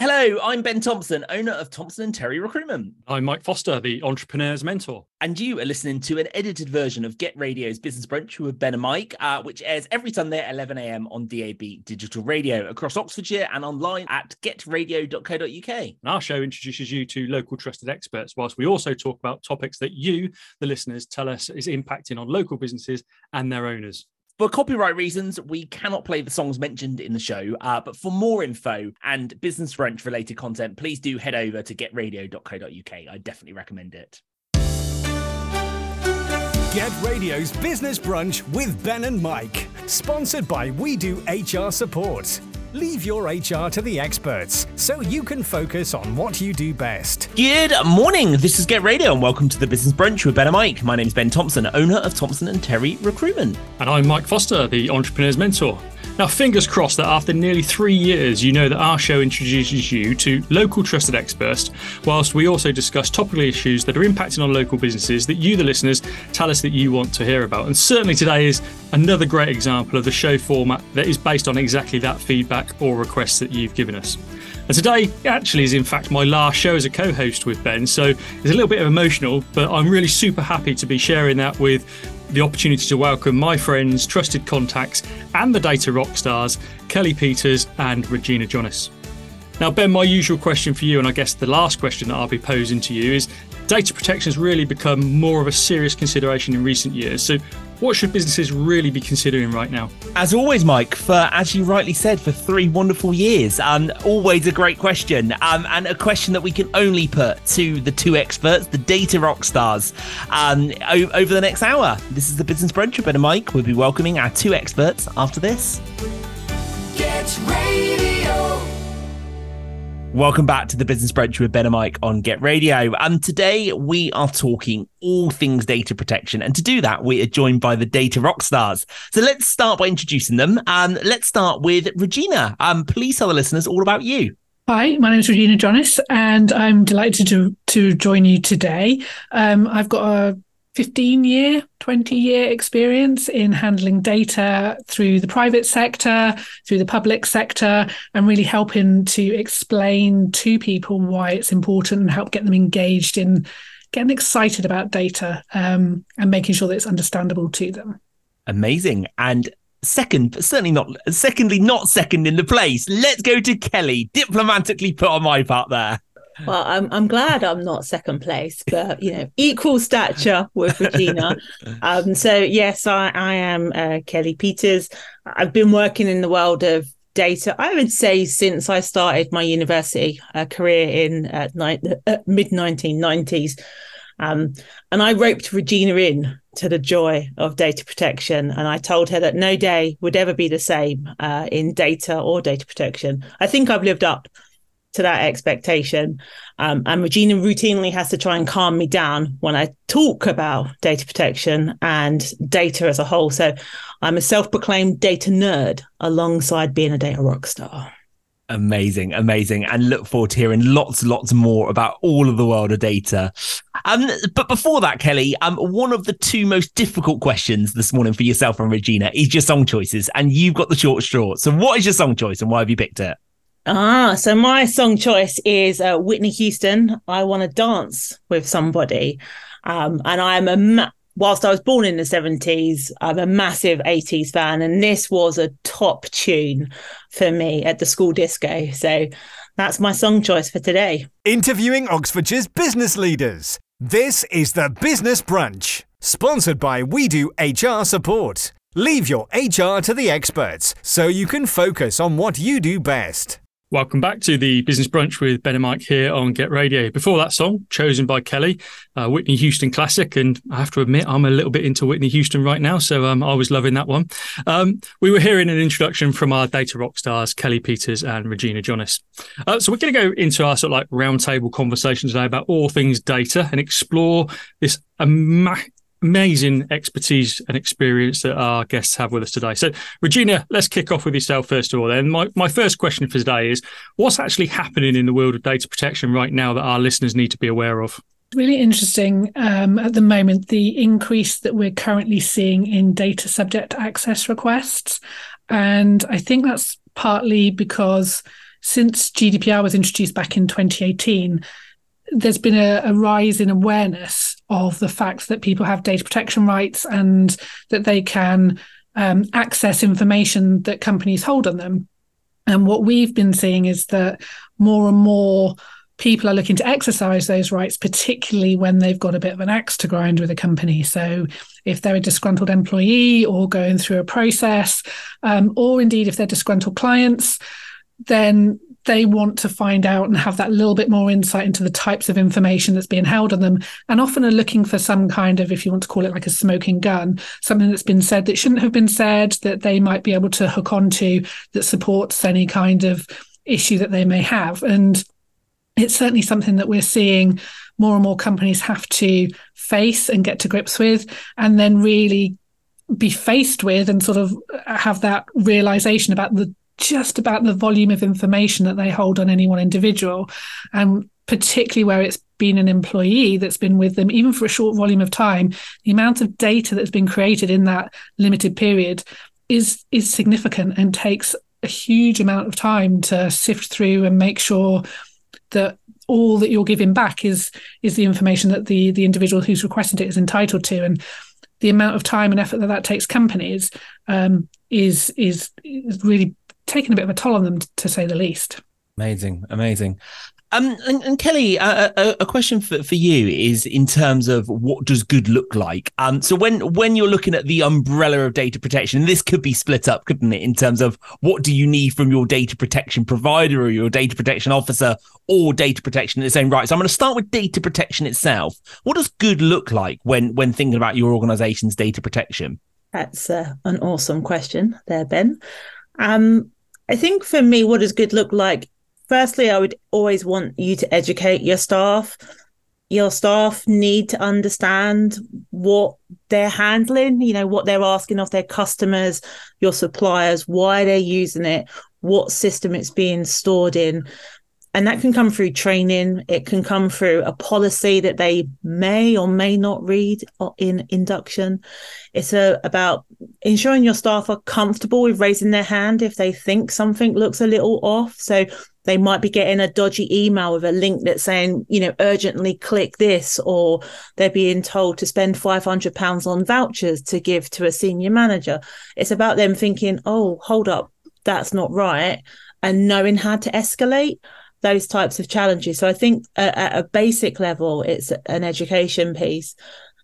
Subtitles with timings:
[0.00, 2.94] Hello, I'm Ben Thompson, owner of Thompson and Terry Recruitment.
[3.06, 5.04] I'm Mike Foster, the entrepreneur's mentor.
[5.20, 8.72] And you are listening to an edited version of Get Radio's Business Brunch with Ben
[8.72, 11.06] and Mike, uh, which airs every Sunday at 11 a.m.
[11.08, 15.68] on DAB Digital Radio across Oxfordshire and online at getradio.co.uk.
[15.68, 19.76] And our show introduces you to local trusted experts, whilst we also talk about topics
[19.80, 20.30] that you,
[20.60, 23.04] the listeners, tell us is impacting on local businesses
[23.34, 24.06] and their owners.
[24.40, 27.54] For copyright reasons, we cannot play the songs mentioned in the show.
[27.60, 31.74] Uh, but for more info and business brunch related content, please do head over to
[31.74, 32.92] getradio.co.uk.
[33.12, 34.22] I definitely recommend it.
[36.74, 42.40] Get Radio's Business Brunch with Ben and Mike, sponsored by We Do HR Support.
[42.72, 47.28] Leave your HR to the experts so you can focus on what you do best.
[47.34, 48.36] Good morning.
[48.36, 50.84] This is Get Radio and welcome to the Business Brunch with Ben and Mike.
[50.84, 53.58] My name is Ben Thompson, owner of Thompson and Terry Recruitment.
[53.80, 55.80] And I'm Mike Foster, the entrepreneur's mentor.
[56.18, 60.14] Now, fingers crossed that after nearly three years, you know that our show introduces you
[60.16, 61.70] to local trusted experts,
[62.04, 65.64] whilst we also discuss topical issues that are impacting on local businesses that you, the
[65.64, 67.66] listeners, tell us that you want to hear about.
[67.66, 68.60] And certainly today is
[68.92, 72.96] another great example of the show format that is based on exactly that feedback or
[72.96, 74.18] requests that you've given us.
[74.68, 78.04] And today actually is in fact my last show as a co-host with Ben, so
[78.04, 81.84] it's a little bit emotional, but I'm really super happy to be sharing that with
[82.32, 85.02] the opportunity to welcome my friends, trusted contacts,
[85.34, 88.90] and the data rock stars, Kellie Peters and Regina Johnys.
[89.60, 92.28] Now, Ben, my usual question for you, and I guess the last question that I'll
[92.28, 93.28] be posing to you is
[93.66, 97.22] data protection has really become more of a serious consideration in recent years.
[97.22, 97.36] So,
[97.80, 99.88] what should businesses really be considering right now?
[100.16, 104.52] As always, Mike, for as you rightly said, for three wonderful years, um, always a
[104.52, 108.66] great question, um, and a question that we can only put to the two experts,
[108.66, 109.92] the data rock stars,
[110.30, 111.96] um, o- over the next hour.
[112.10, 113.54] This is the Business Brunch with Ben and Mike.
[113.54, 115.80] We'll be welcoming our two experts after this.
[116.96, 117.79] Get radio.
[120.12, 122.92] Welcome back to the Business Brunch with Ben and Mike on Get Radio.
[122.94, 126.42] And today we are talking all things data protection.
[126.42, 128.86] And to do that, we are joined by the data rock stars.
[129.12, 130.58] So let's start by introducing them.
[130.66, 132.56] And um, let's start with Regina.
[132.58, 134.36] Um, please tell the listeners all about you.
[134.66, 139.02] Hi, my name is Regina Johnys, and I'm delighted to to join you today.
[139.30, 140.38] Um, I've got a
[140.74, 146.34] 15 year, 20 year experience in handling data through the private sector,
[146.66, 152.10] through the public sector, and really helping to explain to people why it's important and
[152.10, 153.46] help get them engaged in
[153.92, 158.00] getting excited about data um, and making sure that it's understandable to them.
[158.46, 159.06] Amazing.
[159.18, 159.50] And
[159.82, 162.88] second, but certainly not, secondly, not second in the place.
[162.88, 166.00] Let's go to Kellie, diplomatically put on my part there.
[166.46, 171.36] Well, I'm I'm glad I'm not second place, but you know, equal stature with Regina.
[171.82, 174.88] um, so yes, I I am uh, Kellie Peters.
[175.26, 177.54] I've been working in the world of data.
[177.58, 182.50] I would say since I started my university uh, career in uh, ni- uh, mid
[182.50, 183.60] 1990s.
[184.18, 184.52] Um,
[184.92, 188.50] and I roped Regina in to the joy of data protection.
[188.50, 192.20] And I told her that no day would ever be the same uh, in data
[192.20, 193.24] or data protection.
[193.40, 194.28] I think I've lived up
[194.94, 196.20] to that expectation.
[196.58, 200.68] Um, and Regina routinely has to try and calm me down when I talk about
[200.80, 203.30] data protection and data as a whole.
[203.30, 203.54] So
[204.02, 207.92] I'm a self proclaimed data nerd alongside being a data rock star.
[208.48, 212.72] Amazing, amazing, and look forward to hearing lots, lots more about all of the world
[212.72, 213.32] of data.
[213.84, 218.12] Um, but before that, Kellie, um, one of the two most difficult questions this morning
[218.12, 221.36] for yourself and Regina is your song choices, and you've got the short straw.
[221.36, 223.16] So, what is your song choice, and why have you picked it?
[223.66, 227.00] Ah, so my song choice is uh, Whitney Houston.
[227.06, 229.20] I want to dance with somebody,
[229.64, 233.80] um, and I'm a ma- whilst I was born in the 70s, I'm a massive
[233.80, 236.70] 80s fan, and this was a top tune
[237.10, 238.70] for me at the school disco.
[238.70, 239.06] So
[239.56, 241.06] that's my song choice for today.
[241.26, 243.58] Interviewing Oxfordshire's business leaders.
[243.78, 248.52] This is the Business Brunch, sponsored by We Do HR Support.
[248.74, 253.38] Leave your HR to the experts so you can focus on what you do best.
[253.72, 256.90] Welcome back to the Business Brunch with Ben and Mike here on Get Radio.
[256.90, 258.58] Before that song, chosen by Kellie,
[258.96, 262.08] uh, Whitney Houston classic, and I have to admit I'm a little bit into Whitney
[262.08, 264.08] Houston right now, so um, I was loving that one.
[264.44, 268.60] Um, we were hearing an introduction from our data rock stars Kellie Peters and Regina
[268.60, 269.02] Johnys.
[269.46, 272.46] Uh, so we're going to go into our sort of like roundtable conversation today about
[272.48, 274.26] all things data and explore
[274.58, 275.62] this ama-
[276.02, 279.54] amazing expertise and experience that our guests have with us today.
[279.54, 279.70] So,
[280.00, 281.88] Regina, let's kick off with yourself first of all.
[281.88, 283.62] Then, my, my first question for today is
[283.96, 287.30] what's actually happening in the world of data protection right now that our listeners need
[287.30, 288.00] to be aware of?
[288.34, 293.74] Really interesting um, at the moment, the increase that we're currently seeing in data subject
[293.74, 295.00] access requests.
[295.48, 298.22] And I think that's partly because
[298.62, 301.44] since GDPR was introduced back in 2018,
[302.12, 306.46] there's been a, a, rise in awareness of the fact that people have data protection
[306.46, 307.36] rights and
[307.70, 308.58] that they can
[308.96, 311.88] um, access information that companies hold on them.
[312.46, 314.22] And what we've been seeing is that
[314.58, 315.54] more and more
[315.98, 319.48] people are looking to exercise those rights, particularly when they've got a bit of an
[319.48, 320.82] axe to grind with a company.
[320.82, 321.26] So,
[321.64, 324.82] if they're a disgruntled employee or going through a process,
[325.22, 327.38] um, or indeed if they're disgruntled clients,
[328.06, 331.70] then they want to find out and have that little bit more insight into the
[331.70, 335.40] types of information that's being held on them and often are looking for some kind
[335.40, 338.26] of if you want to call it like a smoking gun something that's been said
[338.26, 341.22] that shouldn't have been said that they might be able to hook onto
[341.52, 343.06] that supports any kind of
[343.44, 344.62] issue that they may have.
[344.62, 345.02] And
[345.76, 347.40] it's certainly something that we're seeing
[347.78, 351.06] more and more companies have to face and get to grips with
[351.36, 352.36] and then really
[352.96, 354.34] be faced with and sort of
[354.66, 359.30] have that realization about the just about the volume of information that they hold on
[359.30, 360.28] any one individual
[360.72, 364.76] and particularly where it's been an employee that's been with them even for a short
[364.76, 365.52] volume of time
[365.84, 369.04] the amount of data that's been created in that limited period
[369.48, 374.38] is is significant and takes a huge amount of time to sift through and make
[374.38, 374.82] sure
[375.50, 375.78] that
[376.10, 380.00] all that you're giving back is is the information that the the individual who's requested
[380.00, 380.84] it is entitled to.
[380.84, 381.02] And
[381.60, 383.70] the amount of time and effort that that takes companies
[384.08, 386.34] um, is is is really
[386.70, 388.60] taking a bit of a toll on them to say the least
[388.96, 389.98] amazing amazing
[390.52, 394.48] um, and, and Kelly, a, a, a, question for, for you is in terms of
[394.48, 395.92] what does good look like.
[395.98, 399.52] Um, so when when you're looking at the umbrella of data protection, this could be
[399.52, 400.42] split up, couldn't it?
[400.42, 404.16] In terms of what do you need from your data protection provider or your data
[404.16, 404.96] protection officer
[405.28, 406.68] or data protection in its own right.
[406.68, 408.56] So I'm going to start with data protection itself.
[408.82, 412.58] What does good look like when when thinking about your organization's data protection?
[412.92, 415.38] That's uh, an awesome question, there, Ben.
[416.00, 416.50] Um,
[416.90, 418.68] I think for me, what does good look like
[419.10, 422.16] firstly, I would always want you to educate your staff.
[422.90, 425.18] Your staff need to understand
[425.50, 425.96] what
[426.28, 429.20] they're handling, you know, what they're asking of their customers,
[429.58, 431.68] your suppliers, why they're using it,
[432.00, 434.06] what system it's being stored in.
[434.72, 436.24] And that can come through training.
[436.28, 440.22] It can come through a policy that they may or may not read
[440.58, 441.64] in induction.
[442.14, 443.04] It's a, about
[443.42, 447.48] ensuring your staff are comfortable with raising their hand if they think something looks a
[447.48, 448.14] little off.
[448.14, 448.46] So
[448.84, 452.54] they might be getting a dodgy email with a link that's saying, you know, urgently
[452.54, 453.80] click this, or
[454.16, 458.60] they're being told to spend £500 on vouchers to give to a senior manager.
[458.96, 460.92] It's about them thinking, oh, hold up,
[461.24, 462.22] that's not right,
[462.62, 464.18] and knowing how to escalate
[464.62, 465.78] those types of challenges.
[465.78, 469.54] So I think at a basic level, it's an education piece.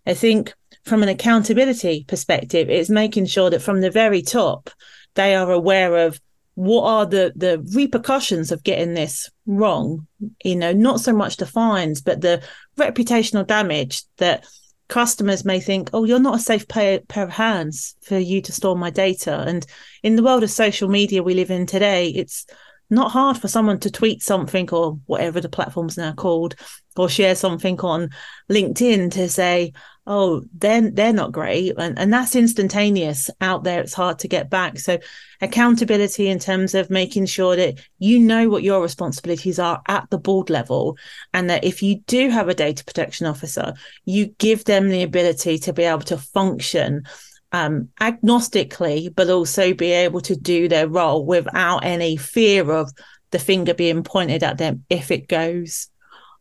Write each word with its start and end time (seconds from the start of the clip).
I 0.05 0.13
think 0.13 0.53
from 0.85 1.03
an 1.03 1.09
accountability 1.09 2.05
perspective, 2.07 2.69
it's 2.69 2.89
making 2.89 3.25
sure 3.25 3.49
that 3.49 3.61
from 3.61 3.81
the 3.81 3.91
very 3.91 4.21
top, 4.21 4.69
they 5.15 5.35
are 5.35 5.51
aware 5.51 6.07
of 6.07 6.19
what 6.57 6.89
are 6.89 7.05
the 7.05 7.31
the 7.35 7.63
repercussions 7.75 8.51
of 8.51 8.63
getting 8.63 8.95
this 8.95 9.29
wrong 9.45 10.07
you 10.43 10.55
know 10.55 10.73
not 10.73 10.99
so 10.99 11.13
much 11.13 11.37
the 11.37 11.45
fines 11.45 12.01
but 12.01 12.21
the 12.21 12.41
reputational 12.79 13.45
damage 13.45 14.01
that 14.17 14.43
customers 14.87 15.45
may 15.45 15.59
think 15.59 15.91
oh 15.93 16.03
you're 16.03 16.17
not 16.17 16.37
a 16.37 16.41
safe 16.41 16.67
pair 16.67 16.99
of 17.15 17.29
hands 17.29 17.95
for 18.01 18.17
you 18.17 18.41
to 18.41 18.51
store 18.51 18.75
my 18.75 18.89
data 18.89 19.43
and 19.47 19.67
in 20.01 20.15
the 20.15 20.23
world 20.23 20.41
of 20.41 20.49
social 20.49 20.89
media 20.89 21.21
we 21.21 21.35
live 21.35 21.51
in 21.51 21.67
today 21.67 22.09
it's 22.09 22.47
not 22.89 23.11
hard 23.11 23.37
for 23.37 23.47
someone 23.47 23.79
to 23.79 23.91
tweet 23.91 24.21
something 24.21 24.69
or 24.71 24.99
whatever 25.05 25.41
the 25.41 25.49
platform's 25.49 25.97
now 25.97 26.13
called 26.13 26.55
or 26.95 27.09
share 27.09 27.35
something 27.35 27.79
on 27.81 28.09
linkedin 28.49 29.11
to 29.11 29.29
say 29.29 29.73
oh 30.07 30.41
they're 30.53 30.89
they're 30.89 31.13
not 31.13 31.31
great. 31.31 31.73
And, 31.77 31.99
and 31.99 32.11
that's 32.11 32.35
instantaneous 32.35 33.29
out 33.41 33.63
there. 33.63 33.81
It's 33.81 33.93
hard 33.93 34.19
to 34.19 34.27
get 34.27 34.49
back. 34.49 34.79
So 34.79 34.97
accountability 35.41 36.27
in 36.29 36.39
terms 36.39 36.73
of 36.73 36.89
making 36.89 37.27
sure 37.27 37.55
that 37.55 37.79
you 37.99 38.19
know 38.19 38.49
what 38.49 38.63
your 38.63 38.81
responsibilities 38.81 39.59
are 39.59 39.81
at 39.87 40.09
the 40.09 40.17
board 40.17 40.49
level 40.49 40.97
and 41.33 41.49
that 41.49 41.63
if 41.63 41.83
you 41.83 41.99
do 42.07 42.29
have 42.29 42.49
a 42.49 42.55
data 42.55 42.83
protection 42.83 43.27
officer 43.27 43.73
you 44.05 44.27
give 44.39 44.65
them 44.65 44.89
the 44.89 45.03
ability 45.03 45.59
to 45.59 45.73
be 45.73 45.83
able 45.83 45.99
to 45.99 46.17
function 46.17 47.03
um, 47.51 47.89
agnostically 47.99 49.13
but 49.15 49.29
also 49.29 49.73
be 49.73 49.91
able 49.91 50.21
to 50.21 50.35
do 50.35 50.67
their 50.67 50.87
role 50.87 51.25
without 51.25 51.79
any 51.79 52.17
fear 52.17 52.71
of 52.71 52.91
the 53.31 53.39
finger 53.39 53.73
being 53.73 54.03
pointed 54.03 54.43
at 54.43 54.57
them 54.57 54.85
if 54.89 55.11
it 55.11 55.27
goes 55.27 55.89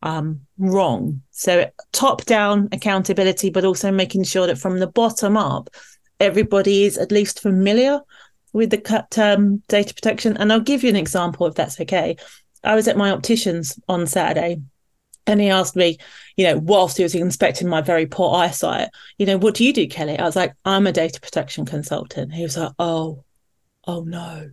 um, 0.02 0.42
wrong. 0.58 1.22
So 1.30 1.70
top 1.92 2.24
down 2.24 2.68
accountability, 2.72 3.50
but 3.50 3.64
also 3.64 3.90
making 3.90 4.24
sure 4.24 4.46
that 4.46 4.58
from 4.58 4.78
the 4.78 4.86
bottom 4.86 5.36
up, 5.36 5.70
everybody 6.20 6.84
is 6.84 6.98
at 6.98 7.10
least 7.10 7.40
familiar 7.40 8.00
with 8.52 8.70
the 8.70 8.78
cut 8.78 9.10
term 9.10 9.62
data 9.68 9.94
protection. 9.94 10.36
And 10.36 10.52
I'll 10.52 10.60
give 10.60 10.82
you 10.82 10.90
an 10.90 10.96
example 10.96 11.46
if 11.46 11.54
that's 11.54 11.80
okay. 11.80 12.16
I 12.62 12.74
was 12.74 12.88
at 12.88 12.96
my 12.96 13.10
optician's 13.10 13.78
on 13.88 14.06
Saturday 14.06 14.60
and 15.26 15.40
he 15.40 15.50
asked 15.50 15.76
me, 15.76 15.98
you 16.36 16.44
know, 16.44 16.58
whilst 16.58 16.96
he 16.96 17.02
was 17.02 17.14
inspecting 17.14 17.68
my 17.68 17.80
very 17.80 18.06
poor 18.06 18.34
eyesight, 18.34 18.88
you 19.18 19.26
know, 19.26 19.38
what 19.38 19.54
do 19.54 19.64
you 19.64 19.72
do, 19.72 19.86
Kellie? 19.88 20.18
I 20.18 20.24
was 20.24 20.36
like, 20.36 20.54
I'm 20.64 20.86
a 20.86 20.92
data 20.92 21.20
protection 21.20 21.64
consultant. 21.64 22.32
He 22.32 22.42
was 22.42 22.56
like, 22.56 22.72
oh, 22.78 23.24
oh 23.86 24.02
no. 24.04 24.50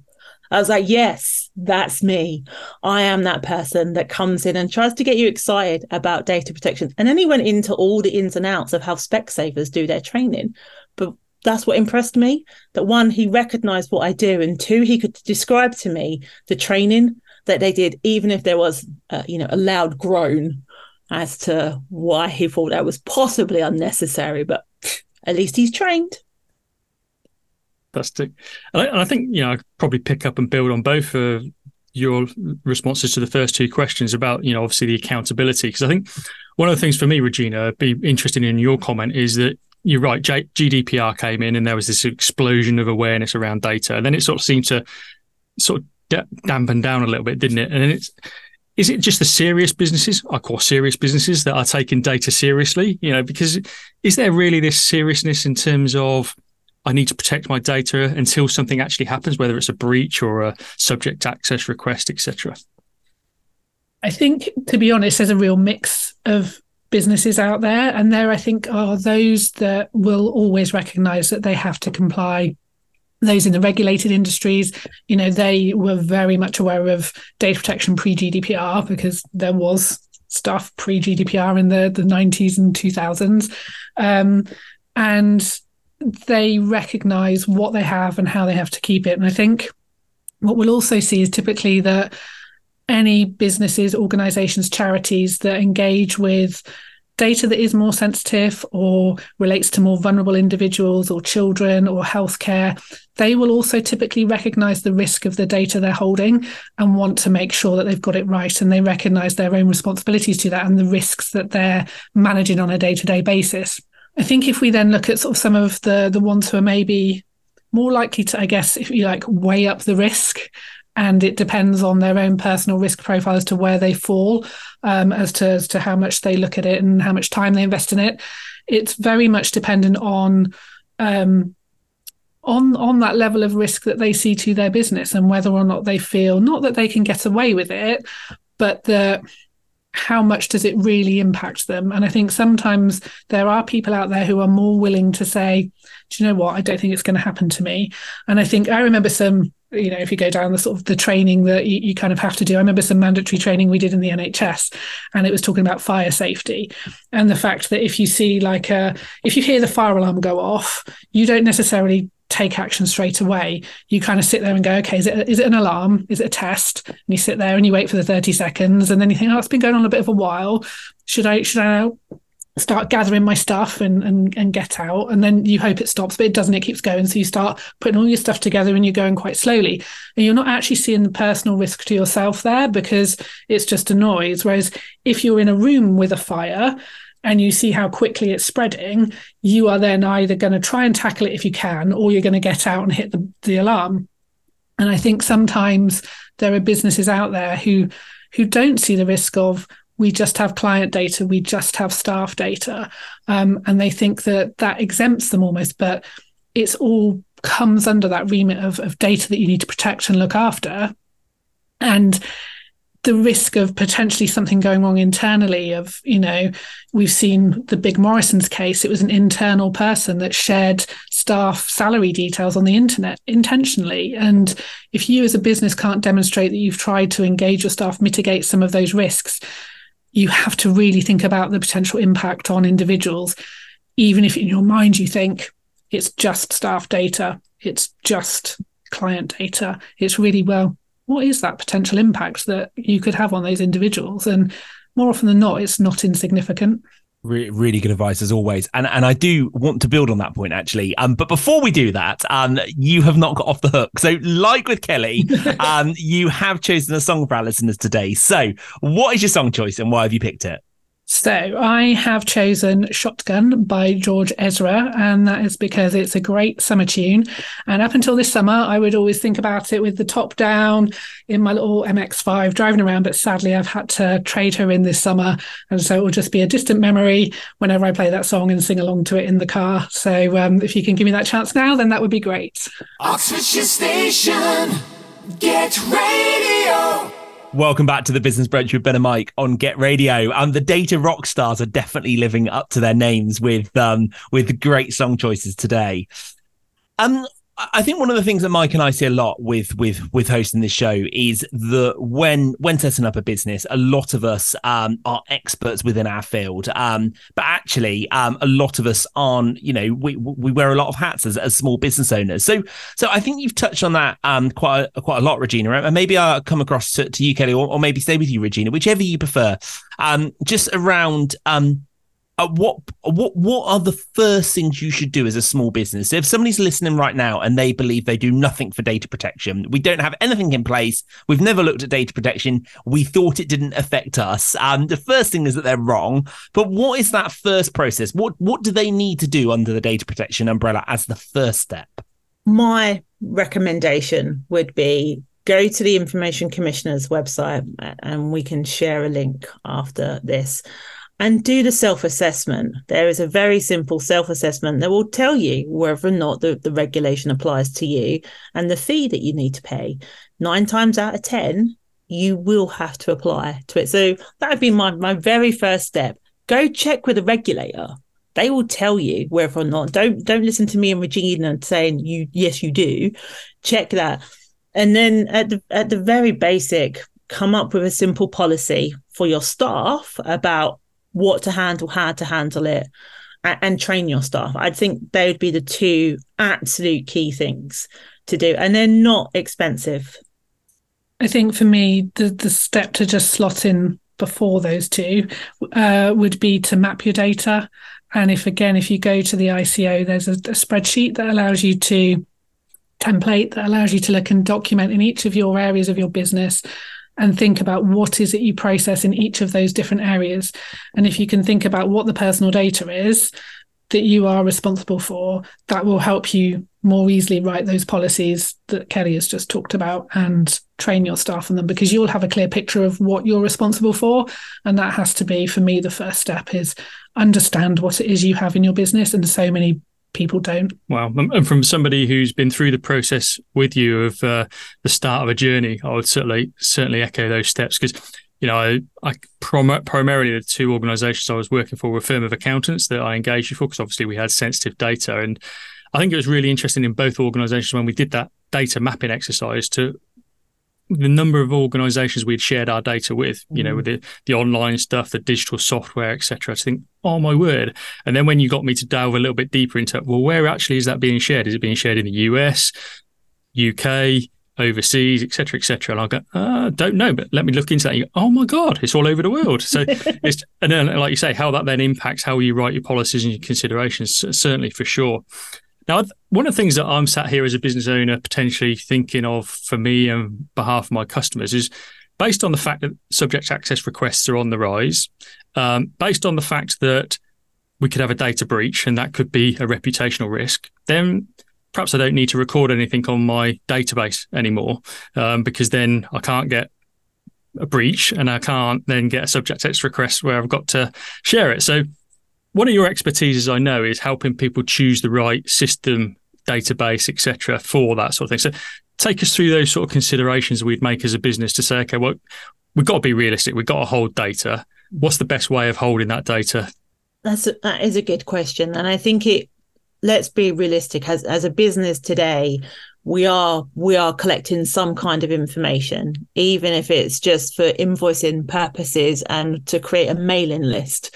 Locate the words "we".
114.61-114.69, 153.69-153.79, 199.97-200.11, 201.25-201.39, 251.61-251.71, 309.93-310.15, 310.15-310.51, 329.69-329.79, 332.85-333.03, 348.31-348.41, 444.05-444.17, 447.85-447.93, 487.79-487.89, 523.05-523.25, 523.73-523.95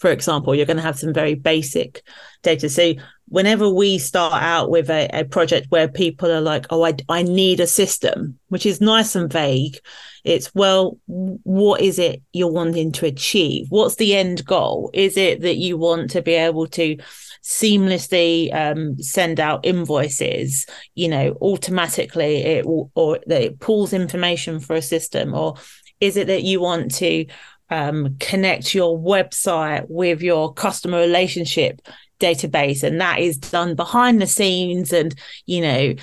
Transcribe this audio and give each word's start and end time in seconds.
for 0.00 0.10
example, 0.10 0.54
you're 0.54 0.66
going 0.66 0.78
to 0.78 0.82
have 0.82 0.98
some 0.98 1.12
very 1.12 1.34
basic 1.34 2.02
data. 2.42 2.70
So 2.70 2.94
whenever 3.28 3.68
we 3.68 3.98
start 3.98 4.42
out 4.42 4.70
with 4.70 4.88
a, 4.88 5.10
a 5.12 5.24
project 5.26 5.66
where 5.68 5.88
people 5.88 6.32
are 6.32 6.40
like, 6.40 6.66
oh, 6.70 6.86
I, 6.86 6.94
I 7.10 7.22
need 7.22 7.60
a 7.60 7.66
system, 7.66 8.38
which 8.48 8.64
is 8.64 8.80
nice 8.80 9.14
and 9.14 9.30
vague, 9.30 9.76
it's, 10.24 10.54
well, 10.54 10.98
what 11.06 11.82
is 11.82 11.98
it 11.98 12.22
you're 12.32 12.50
wanting 12.50 12.92
to 12.92 13.06
achieve? 13.06 13.66
What's 13.68 13.96
the 13.96 14.16
end 14.16 14.46
goal? 14.46 14.90
Is 14.94 15.18
it 15.18 15.42
that 15.42 15.58
you 15.58 15.76
want 15.76 16.10
to 16.12 16.22
be 16.22 16.32
able 16.32 16.66
to 16.68 16.96
seamlessly 17.44 18.54
um, 18.54 18.98
send 19.02 19.38
out 19.38 19.66
invoices, 19.66 20.66
you 20.94 21.08
know, 21.08 21.36
automatically 21.42 22.36
it 22.38 22.64
or 22.66 23.18
that 23.26 23.42
it 23.42 23.60
pulls 23.60 23.92
information 23.92 24.60
for 24.60 24.76
a 24.76 24.82
system 24.82 25.34
or 25.34 25.56
is 26.00 26.16
it 26.16 26.28
that 26.28 26.42
you 26.42 26.60
want 26.60 26.94
to 26.94 27.26
um, 27.70 28.16
connect 28.18 28.74
your 28.74 28.98
website 28.98 29.86
with 29.88 30.22
your 30.22 30.52
customer 30.52 30.98
relationship 30.98 31.80
database. 32.18 32.82
And 32.82 33.00
that 33.00 33.20
is 33.20 33.38
done 33.38 33.74
behind 33.74 34.20
the 34.20 34.26
scenes 34.26 34.92
and 34.92 35.14
you 35.46 35.60
know 35.60 35.94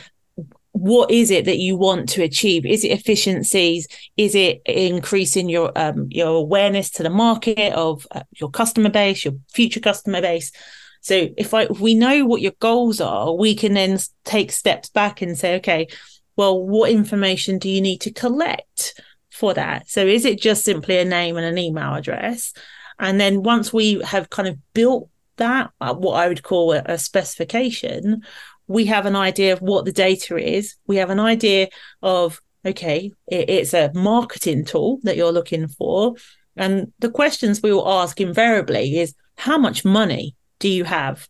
what 0.72 1.10
is 1.10 1.32
it 1.32 1.46
that 1.46 1.58
you 1.58 1.76
want 1.76 2.08
to 2.08 2.22
achieve? 2.22 2.64
Is 2.64 2.84
it 2.84 2.92
efficiencies? 2.92 3.88
Is 4.16 4.36
it 4.36 4.62
increasing 4.66 5.50
your 5.50 5.72
um, 5.76 6.08
your 6.12 6.36
awareness 6.36 6.92
to 6.92 7.04
the 7.04 7.10
market 7.10 7.74
of 7.74 8.06
uh, 8.12 8.22
your 8.40 8.52
customer 8.52 8.90
base 8.90 9.26
your 9.26 9.34
future 9.52 9.80
customer 9.80 10.22
base? 10.22 10.52
So 11.02 11.30
if 11.38 11.54
I 11.54 11.64
if 11.64 11.80
we 11.80 11.96
know 11.96 12.26
what 12.26 12.42
your 12.42 12.54
goals 12.60 13.02
are 13.02 13.34
we 13.34 13.56
can 13.56 13.74
then 13.74 13.98
take 14.24 14.52
steps 14.52 14.90
back 14.90 15.22
and 15.22 15.38
say 15.38 15.56
okay 15.56 15.88
well 16.36 16.62
what 16.62 16.92
information 16.92 17.60
do 17.60 17.70
you 17.70 17.82
need 17.82 18.02
to 18.02 18.12
collect 18.12 19.00
for 19.38 19.54
that. 19.54 19.90
So 19.90 20.06
is 20.06 20.26
it 20.26 20.42
just 20.42 20.66
simply 20.66 20.98
a 20.98 21.06
name 21.06 21.38
and 21.38 21.46
an 21.46 21.58
email 21.58 21.94
address? 21.94 22.54
And 23.00 23.20
then 23.20 23.44
once 23.44 23.72
we 23.72 24.02
have 24.02 24.30
kind 24.30 24.48
of 24.48 24.58
built 24.74 25.10
that, 25.38 25.72
uh, 25.80 25.94
what 25.94 26.16
I 26.16 26.28
would 26.28 26.44
call 26.44 26.74
a, 26.74 26.82
a 26.86 26.98
specification, 26.98 28.24
we 28.68 28.86
have 28.86 29.06
an 29.06 29.16
idea 29.16 29.54
of 29.54 29.62
what 29.62 29.86
the 29.86 29.92
data 29.92 30.38
is. 30.38 30.76
We 30.88 30.98
have 30.98 31.10
an 31.10 31.20
idea 31.20 31.70
of, 32.02 32.42
okay, 32.66 33.12
it, 33.28 33.50
it's 33.50 33.74
a 33.74 33.92
marketing 33.94 34.66
tool 34.66 35.00
that 35.04 35.16
you're 35.16 35.32
looking 35.32 35.68
for. 35.68 36.16
And 36.56 36.92
the 37.00 37.12
questions 37.12 37.62
we 37.62 37.72
will 37.72 37.88
ask 37.88 38.20
invariably 38.20 39.00
is 39.00 39.14
how 39.38 39.58
much 39.58 39.86
money 39.86 40.36
do 40.60 40.68
you 40.68 40.84
have 40.84 41.30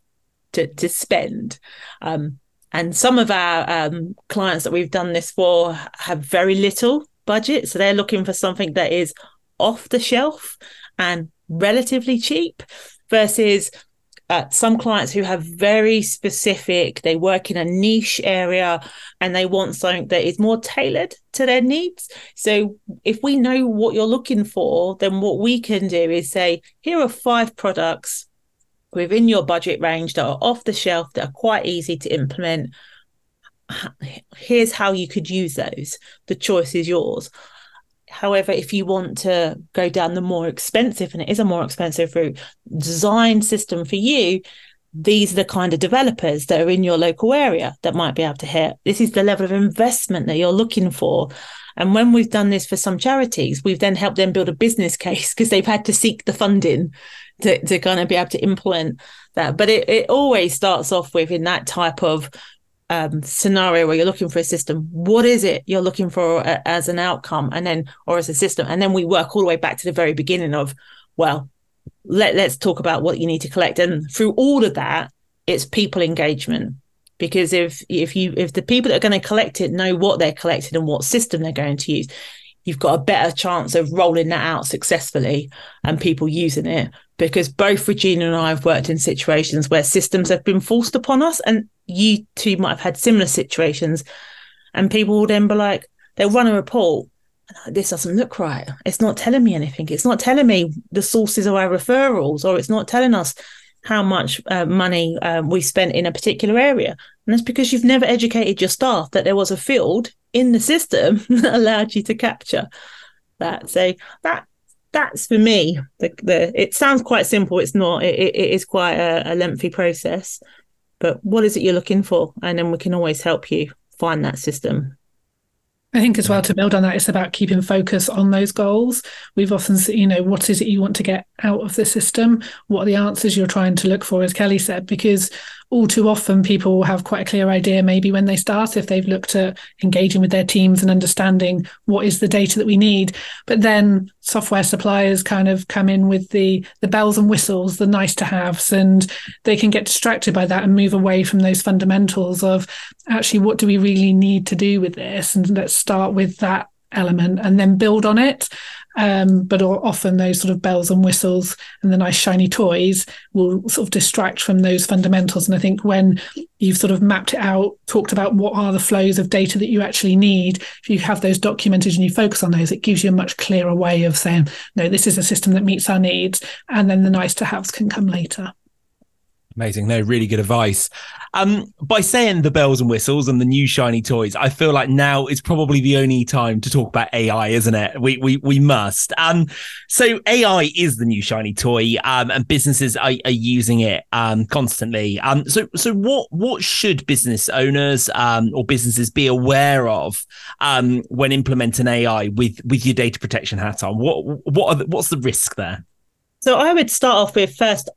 to, 0.54 0.68
to 0.76 0.88
spend? 0.88 1.60
Um, 2.02 2.40
and 2.72 2.96
some 2.96 3.20
of 3.20 3.30
our 3.30 3.70
um, 3.70 4.16
clients 4.30 4.64
that 4.64 4.74
we've 4.74 4.92
done 4.92 5.14
this 5.14 5.32
for 5.32 5.78
have 6.00 6.20
very 6.20 6.56
little 6.56 7.06
budget. 7.28 7.70
So 7.70 7.78
they're 7.78 7.94
looking 7.94 8.26
for 8.26 8.34
something 8.34 8.74
that 8.74 8.92
is 8.92 9.14
off 9.60 9.90
the 9.90 10.00
shelf 10.00 10.58
and 10.98 11.32
relatively 11.48 12.20
cheap 12.20 12.64
versus 13.10 13.70
uh, 14.30 14.50
some 14.50 14.78
clients 14.78 15.14
who 15.14 15.22
have 15.22 15.42
very 15.42 16.02
specific, 16.02 17.02
they 17.02 17.16
work 17.16 17.50
in 17.50 17.56
a 17.56 17.64
niche 17.64 18.20
area 18.24 18.82
and 19.22 19.34
they 19.34 19.46
want 19.46 19.76
something 19.76 20.08
that 20.08 20.28
is 20.28 20.38
more 20.38 20.60
tailored 20.60 21.16
to 21.32 21.46
their 21.46 21.62
needs. 21.62 22.10
So, 22.36 22.76
if 23.06 23.20
we 23.24 23.38
know 23.38 23.66
what 23.68 23.94
you're 23.94 24.06
looking 24.06 24.44
for, 24.44 24.98
then 24.98 25.22
what 25.22 25.40
we 25.40 25.62
can 25.62 25.88
do 25.88 26.12
is 26.12 26.30
say, 26.30 26.62
here 26.82 27.00
are 27.00 27.08
five 27.08 27.56
products 27.56 28.28
within 28.92 29.30
your 29.30 29.46
budget 29.46 29.80
range 29.80 30.16
that 30.16 30.26
are 30.26 30.40
off 30.42 30.66
the 30.66 30.74
shelf 30.74 31.08
that 31.14 31.30
are 31.30 31.32
quite 31.32 31.66
easy 31.66 31.96
to 31.98 32.14
implement 32.14 32.72
here's 34.36 34.72
how 34.72 34.92
you 34.92 35.08
could 35.08 35.30
use 35.30 35.56
those. 35.56 35.98
The 36.28 36.36
choice 36.36 36.76
is 36.76 36.88
yours. 36.88 37.30
However, 38.10 38.52
if 38.52 38.72
you 38.72 38.86
want 38.86 39.20
to 39.20 39.60
go 39.74 39.90
down 39.90 40.14
the 40.14 40.22
more 40.22 40.48
expensive, 40.48 41.14
and 41.14 41.22
it 41.22 41.30
is 41.30 41.40
a 41.40 41.46
more 41.46 41.64
expensive 41.64 42.16
route, 42.16 42.40
design 42.78 43.42
system 43.42 43.84
for 43.84 43.98
you, 43.98 44.42
these 44.94 45.34
are 45.34 45.38
the 45.38 45.46
kind 45.46 45.74
of 45.74 45.80
developers 45.80 46.46
that 46.46 46.62
are 46.62 46.70
in 46.70 46.84
your 46.84 46.98
local 46.98 47.34
area 47.34 47.76
that 47.84 47.94
might 47.94 48.16
be 48.16 48.24
able 48.24 48.36
to 48.36 48.46
hit. 48.46 48.78
This 48.86 49.02
is 49.02 49.12
the 49.12 49.24
level 49.24 49.46
of 49.46 49.52
investment 49.52 50.28
that 50.28 50.38
you're 50.38 50.52
looking 50.52 50.90
for. 50.90 51.30
And 51.76 51.94
when 51.94 52.14
we've 52.14 52.30
done 52.30 52.50
this 52.50 52.66
for 52.66 52.78
some 52.78 52.98
charities, 52.98 53.62
we've 53.64 53.80
then 53.80 53.96
helped 53.96 54.18
them 54.18 54.32
build 54.32 54.50
a 54.50 54.56
business 54.56 54.98
case 54.98 55.34
because 55.34 55.50
they've 55.50 55.66
had 55.66 55.86
to 55.86 55.94
seek 55.94 56.26
the 56.26 56.34
funding 56.34 56.94
to, 57.42 57.64
to 57.66 57.78
kind 57.80 58.00
of 58.00 58.08
be 58.08 58.16
able 58.16 58.30
to 58.32 58.40
implement 58.40 59.02
that. 59.36 59.58
But 59.58 59.70
it, 59.70 59.88
it 59.90 60.10
always 60.10 60.54
starts 60.54 60.92
off 60.92 61.14
with 61.14 61.30
in 61.30 61.44
that 61.44 61.68
type 61.68 62.02
of 62.02 62.30
um, 62.90 63.22
scenario 63.22 63.86
where 63.86 63.96
you're 63.96 64.06
looking 64.06 64.30
for 64.30 64.40
a 64.40 64.44
system, 64.44 64.88
what 64.92 65.26
is 65.26 65.44
it 65.44 65.64
you're 65.66 65.82
looking 65.82 66.10
for 66.10 66.40
a, 66.42 66.62
as 66.66 66.88
an 66.88 67.00
outcome, 67.00 67.50
and 67.52 67.66
then 67.66 67.86
or 68.06 68.18
as 68.18 68.30
a 68.30 68.34
system, 68.34 68.68
and 68.70 68.82
then 68.82 68.94
we 68.94 69.06
work 69.06 69.36
all 69.36 69.42
the 69.42 69.48
way 69.48 69.58
back 69.58 69.78
to 69.78 69.86
the 69.86 69.92
very 69.92 70.14
beginning 70.14 70.54
of, 70.54 70.74
well, 71.18 71.50
let 72.06 72.36
let's 72.36 72.58
talk 72.58 72.80
about 72.80 73.04
what 73.04 73.20
you 73.20 73.28
need 73.28 73.42
to 73.42 73.50
collect, 73.50 73.80
and 73.80 74.10
through 74.12 74.32
all 74.32 74.64
of 74.64 74.76
that, 74.76 75.12
it's 75.46 75.66
people 75.66 76.02
engagement. 76.02 76.76
Because 77.18 77.52
if 77.52 77.82
if 77.90 78.16
you 78.16 78.34
if 78.38 78.54
the 78.54 78.62
people 78.62 78.90
that 78.90 78.98
are 78.98 79.10
going 79.10 79.20
to 79.20 79.28
collect 79.28 79.60
it 79.60 79.72
know 79.72 79.96
what 79.96 80.20
they're 80.20 80.32
collecting 80.32 80.78
and 80.78 80.88
what 80.88 81.04
system 81.04 81.42
they're 81.42 81.52
going 81.52 81.78
to 81.78 81.92
use 81.92 82.08
you've 82.68 82.78
got 82.78 83.00
a 83.00 83.04
better 83.04 83.34
chance 83.34 83.76
of 83.76 83.94
rolling 83.94 84.28
that 84.28 84.46
out 84.46 84.66
successfully 84.66 85.50
and 85.86 86.02
people 86.02 86.28
using 86.28 86.66
it. 86.66 86.92
Because 87.16 87.48
both 87.48 87.88
Regina 87.88 88.26
and 88.26 88.36
I 88.36 88.50
have 88.50 88.66
worked 88.66 88.90
in 88.90 88.98
situations 88.98 89.70
where 89.70 89.84
systems 89.84 90.28
have 90.28 90.44
been 90.44 90.60
forced 90.60 90.94
upon 90.94 91.24
us 91.24 91.40
and 91.40 91.70
you 91.88 92.26
two 92.36 92.58
might 92.58 92.72
have 92.72 92.80
had 92.80 92.98
similar 92.98 93.26
situations 93.26 94.04
and 94.74 94.92
people 94.92 95.20
will 95.20 95.28
then 95.28 95.48
be 95.48 95.56
like 95.56 95.88
they'll 96.16 96.30
run 96.30 96.48
a 96.48 96.54
report 96.54 97.08
this 97.68 97.92
doesn't 97.92 98.18
look 98.18 98.40
right 98.40 98.70
it's 98.86 99.00
not 99.00 99.16
telling 99.16 99.44
me 99.44 99.56
anything 99.56 99.88
it's 99.90 100.04
not 100.04 100.20
telling 100.20 100.46
me 100.46 100.74
the 100.92 101.02
sources 101.02 101.46
of 101.46 101.56
our 101.56 101.70
referrals 101.70 102.44
or 102.44 102.58
it's 102.58 102.70
not 102.70 102.88
telling 102.88 103.14
us 103.14 103.34
how 103.88 104.04
much 104.04 104.42
uh, 104.48 104.66
money 104.66 105.18
uh, 105.22 105.42
we 105.42 105.62
spent 105.62 105.96
in 105.96 106.06
a 106.06 106.12
particular 106.12 106.60
area. 106.60 106.90
And 107.26 107.34
that's 107.34 107.42
because 107.42 107.72
you've 107.72 107.86
never 107.86 108.06
educated 108.06 108.62
your 108.62 108.70
staff 108.70 109.12
that 109.12 109.24
there 109.24 109.36
was 109.36 109.50
a 109.50 109.58
field 109.58 110.12
in 110.34 110.52
the 110.52 110.60
system 110.60 111.22
that 111.30 111.56
allowed 111.56 111.96
you 111.96 112.04
to 112.04 112.16
capture 112.16 112.68
that. 113.40 113.70
So 113.70 113.94
that 114.24 114.46
that's 114.92 115.28
for 115.28 115.38
me. 115.38 115.80
The, 116.00 116.14
the 116.22 116.62
it 116.62 116.74
sounds 116.74 117.02
quite 117.02 117.28
simple. 117.28 117.60
It's 117.60 117.76
not. 117.76 118.04
It, 118.04 118.36
it 118.36 118.50
is 118.52 118.66
quite 118.66 118.96
a, 118.96 119.34
a 119.34 119.36
lengthy 119.36 119.70
process. 119.70 120.42
But 121.00 121.24
what 121.24 121.44
is 121.44 121.56
it 121.56 121.64
you're 121.64 121.74
looking 121.74 122.04
for? 122.04 122.34
And 122.42 122.58
then 122.58 122.72
we 122.72 122.78
can 122.78 122.94
always 122.94 123.22
help 123.22 123.52
you 123.52 123.72
find 123.98 124.26
that 124.26 124.40
system. 124.40 124.98
I 125.94 126.02
think 126.02 126.18
as 126.20 126.28
well 126.28 126.42
to 126.42 126.54
build 126.54 126.76
on 126.76 126.84
that, 126.84 126.96
it's 126.96 127.08
about 127.08 127.34
keeping 127.34 127.62
focus 127.62 128.10
on 128.10 128.30
those 128.30 128.52
goals. 128.52 129.02
We've 129.36 129.54
often, 129.54 129.78
seen, 129.78 129.98
you 129.98 130.06
know, 130.08 130.22
what 130.22 130.50
is 130.50 130.62
it 130.62 130.68
you 130.68 130.82
want 130.82 130.96
to 130.98 131.04
get 131.04 131.26
out 131.44 131.62
of 131.62 131.76
the 131.76 131.86
system? 131.86 132.44
What 132.68 132.84
are 132.84 132.86
the 132.86 132.96
answers 132.96 133.38
you're 133.38 133.48
trying 133.48 133.76
to 133.78 133.88
look 133.88 134.04
for, 134.04 134.22
as 134.22 134.34
Kellie 134.34 134.60
said? 134.60 134.86
Because 134.86 135.32
all 135.70 135.88
too 135.88 136.08
often 136.08 136.44
people 136.44 136.84
have 136.84 137.04
quite 137.04 137.28
a 137.28 137.30
clear 137.30 137.50
idea 137.50 137.84
maybe 137.84 138.12
when 138.12 138.26
they 138.26 138.38
start 138.38 138.78
if 138.78 138.88
they've 138.88 139.08
looked 139.08 139.36
at 139.36 139.58
engaging 139.84 140.22
with 140.22 140.32
their 140.32 140.46
teams 140.46 140.82
and 140.82 140.90
understanding 140.90 141.68
what 141.86 142.06
is 142.06 142.20
the 142.20 142.28
data 142.28 142.58
that 142.58 142.68
we 142.68 142.78
need. 142.78 143.16
But 143.46 143.62
then 143.62 144.10
software 144.22 144.64
suppliers 144.64 145.24
kind 145.24 145.50
of 145.50 145.68
come 145.68 145.90
in 145.90 146.08
with 146.08 146.30
the 146.30 146.66
the 146.80 146.88
bells 146.88 147.18
and 147.18 147.30
whistles 147.30 147.78
the 147.78 147.88
nice 147.88 148.16
to 148.16 148.26
haves 148.26 148.72
and 148.72 149.12
they 149.44 149.58
can 149.58 149.70
get 149.70 149.86
distracted 149.86 150.34
by 150.34 150.46
that 150.46 150.64
and 150.64 150.76
move 150.76 150.94
away 150.94 151.24
from 151.24 151.40
those 151.40 151.62
fundamentals 151.62 152.44
of 152.44 152.66
actually 153.10 153.40
what 153.40 153.58
do 153.58 153.68
we 153.68 153.78
really 153.78 154.14
need 154.14 154.48
to 154.48 154.56
do 154.56 154.80
with 154.80 154.96
this? 154.96 155.36
And 155.36 155.50
let's 155.50 155.76
start 155.76 156.14
with 156.14 156.38
that 156.38 156.70
element 156.94 157.40
and 157.42 157.60
then 157.60 157.78
build 157.78 158.06
on 158.06 158.18
it 158.18 158.48
um, 158.98 159.44
but 159.44 159.62
often 159.62 160.18
those 160.18 160.42
sort 160.42 160.52
of 160.52 160.62
bells 160.62 160.90
and 160.90 161.06
whistles 161.06 161.56
and 161.84 161.94
the 161.94 161.98
nice 161.98 162.16
shiny 162.16 162.50
toys 162.50 163.06
will 163.32 163.68
sort 163.70 163.88
of 163.88 163.92
distract 163.92 164.42
from 164.42 164.60
those 164.60 164.88
fundamentals. 164.88 165.48
And 165.48 165.56
I 165.56 165.60
think 165.60 165.84
when 165.84 166.20
you've 166.58 166.78
sort 166.78 166.92
of 166.92 167.02
mapped 167.02 167.36
it 167.36 167.40
out, 167.40 167.78
talked 167.86 168.12
about 168.12 168.34
what 168.34 168.56
are 168.56 168.74
the 168.74 168.80
flows 168.80 169.20
of 169.20 169.30
data 169.30 169.60
that 169.60 169.70
you 169.70 169.82
actually 169.82 170.16
need, 170.16 170.58
if 170.58 170.90
you 170.90 170.98
have 170.98 171.22
those 171.22 171.38
documented 171.38 171.94
and 171.94 172.04
you 172.04 172.10
focus 172.10 172.44
on 172.44 172.52
those, 172.52 172.72
it 172.72 172.82
gives 172.82 173.04
you 173.04 173.12
a 173.12 173.14
much 173.14 173.38
clearer 173.38 173.76
way 173.76 174.04
of 174.04 174.18
saying, 174.18 174.48
no, 174.76 174.90
this 174.90 175.06
is 175.06 175.18
a 175.20 175.24
system 175.24 175.54
that 175.54 175.64
meets 175.64 175.90
our 175.90 176.00
needs. 176.00 176.44
And 176.70 176.90
then 176.90 177.04
the 177.04 177.12
nice 177.12 177.36
to 177.36 177.46
haves 177.46 177.70
can 177.70 177.90
come 177.90 178.08
later. 178.08 178.52
Amazing. 179.58 179.88
No, 179.88 180.00
really 180.02 180.28
good 180.28 180.40
advice. 180.40 180.88
Um, 181.34 181.74
by 181.82 182.02
saying 182.02 182.44
the 182.44 182.52
bells 182.52 182.80
and 182.80 182.88
whistles 182.88 183.28
and 183.28 183.42
the 183.42 183.46
new 183.46 183.66
shiny 183.66 184.04
toys, 184.04 184.36
I 184.36 184.50
feel 184.50 184.72
like 184.72 184.88
now 184.88 185.26
is 185.26 185.42
probably 185.42 185.82
the 185.82 185.98
only 185.98 186.26
time 186.26 186.62
to 186.62 186.70
talk 186.70 186.90
about 186.90 187.12
AI, 187.12 187.48
isn't 187.48 187.74
it? 187.74 188.00
We 188.00 188.18
we 188.18 188.38
we 188.38 188.60
must. 188.60 189.14
Um, 189.18 189.48
so 189.88 190.20
AI 190.28 190.70
is 190.76 190.98
the 190.98 191.06
new 191.06 191.24
shiny 191.24 191.56
toy, 191.56 191.96
um, 192.04 192.30
and 192.30 192.48
businesses 192.48 192.96
are, 192.96 193.14
are 193.26 193.32
using 193.32 193.80
it 193.80 194.04
um 194.12 194.46
constantly. 194.46 195.20
Um, 195.22 195.44
so 195.50 195.68
so 195.76 195.92
what 195.92 196.28
what 196.30 196.64
should 196.64 197.08
business 197.08 197.50
owners 197.50 198.12
um 198.14 198.52
or 198.54 198.64
businesses 198.64 199.10
be 199.10 199.26
aware 199.26 199.90
of 199.90 200.24
um 200.62 201.02
when 201.10 201.32
implementing 201.32 201.88
AI 201.88 202.28
with 202.28 202.60
with 202.64 202.86
your 202.86 202.94
data 202.94 203.20
protection 203.20 203.58
hat 203.58 203.82
on? 203.82 203.98
What 203.98 204.24
what 204.54 204.68
are 204.68 204.76
the, 204.76 204.86
what's 204.86 205.10
the 205.10 205.18
risk 205.18 205.56
there? 205.56 205.84
So 206.42 206.58
I 206.60 206.74
would 206.74 206.92
start 206.92 207.16
off 207.16 207.36
with 207.36 207.56
first 207.56 207.90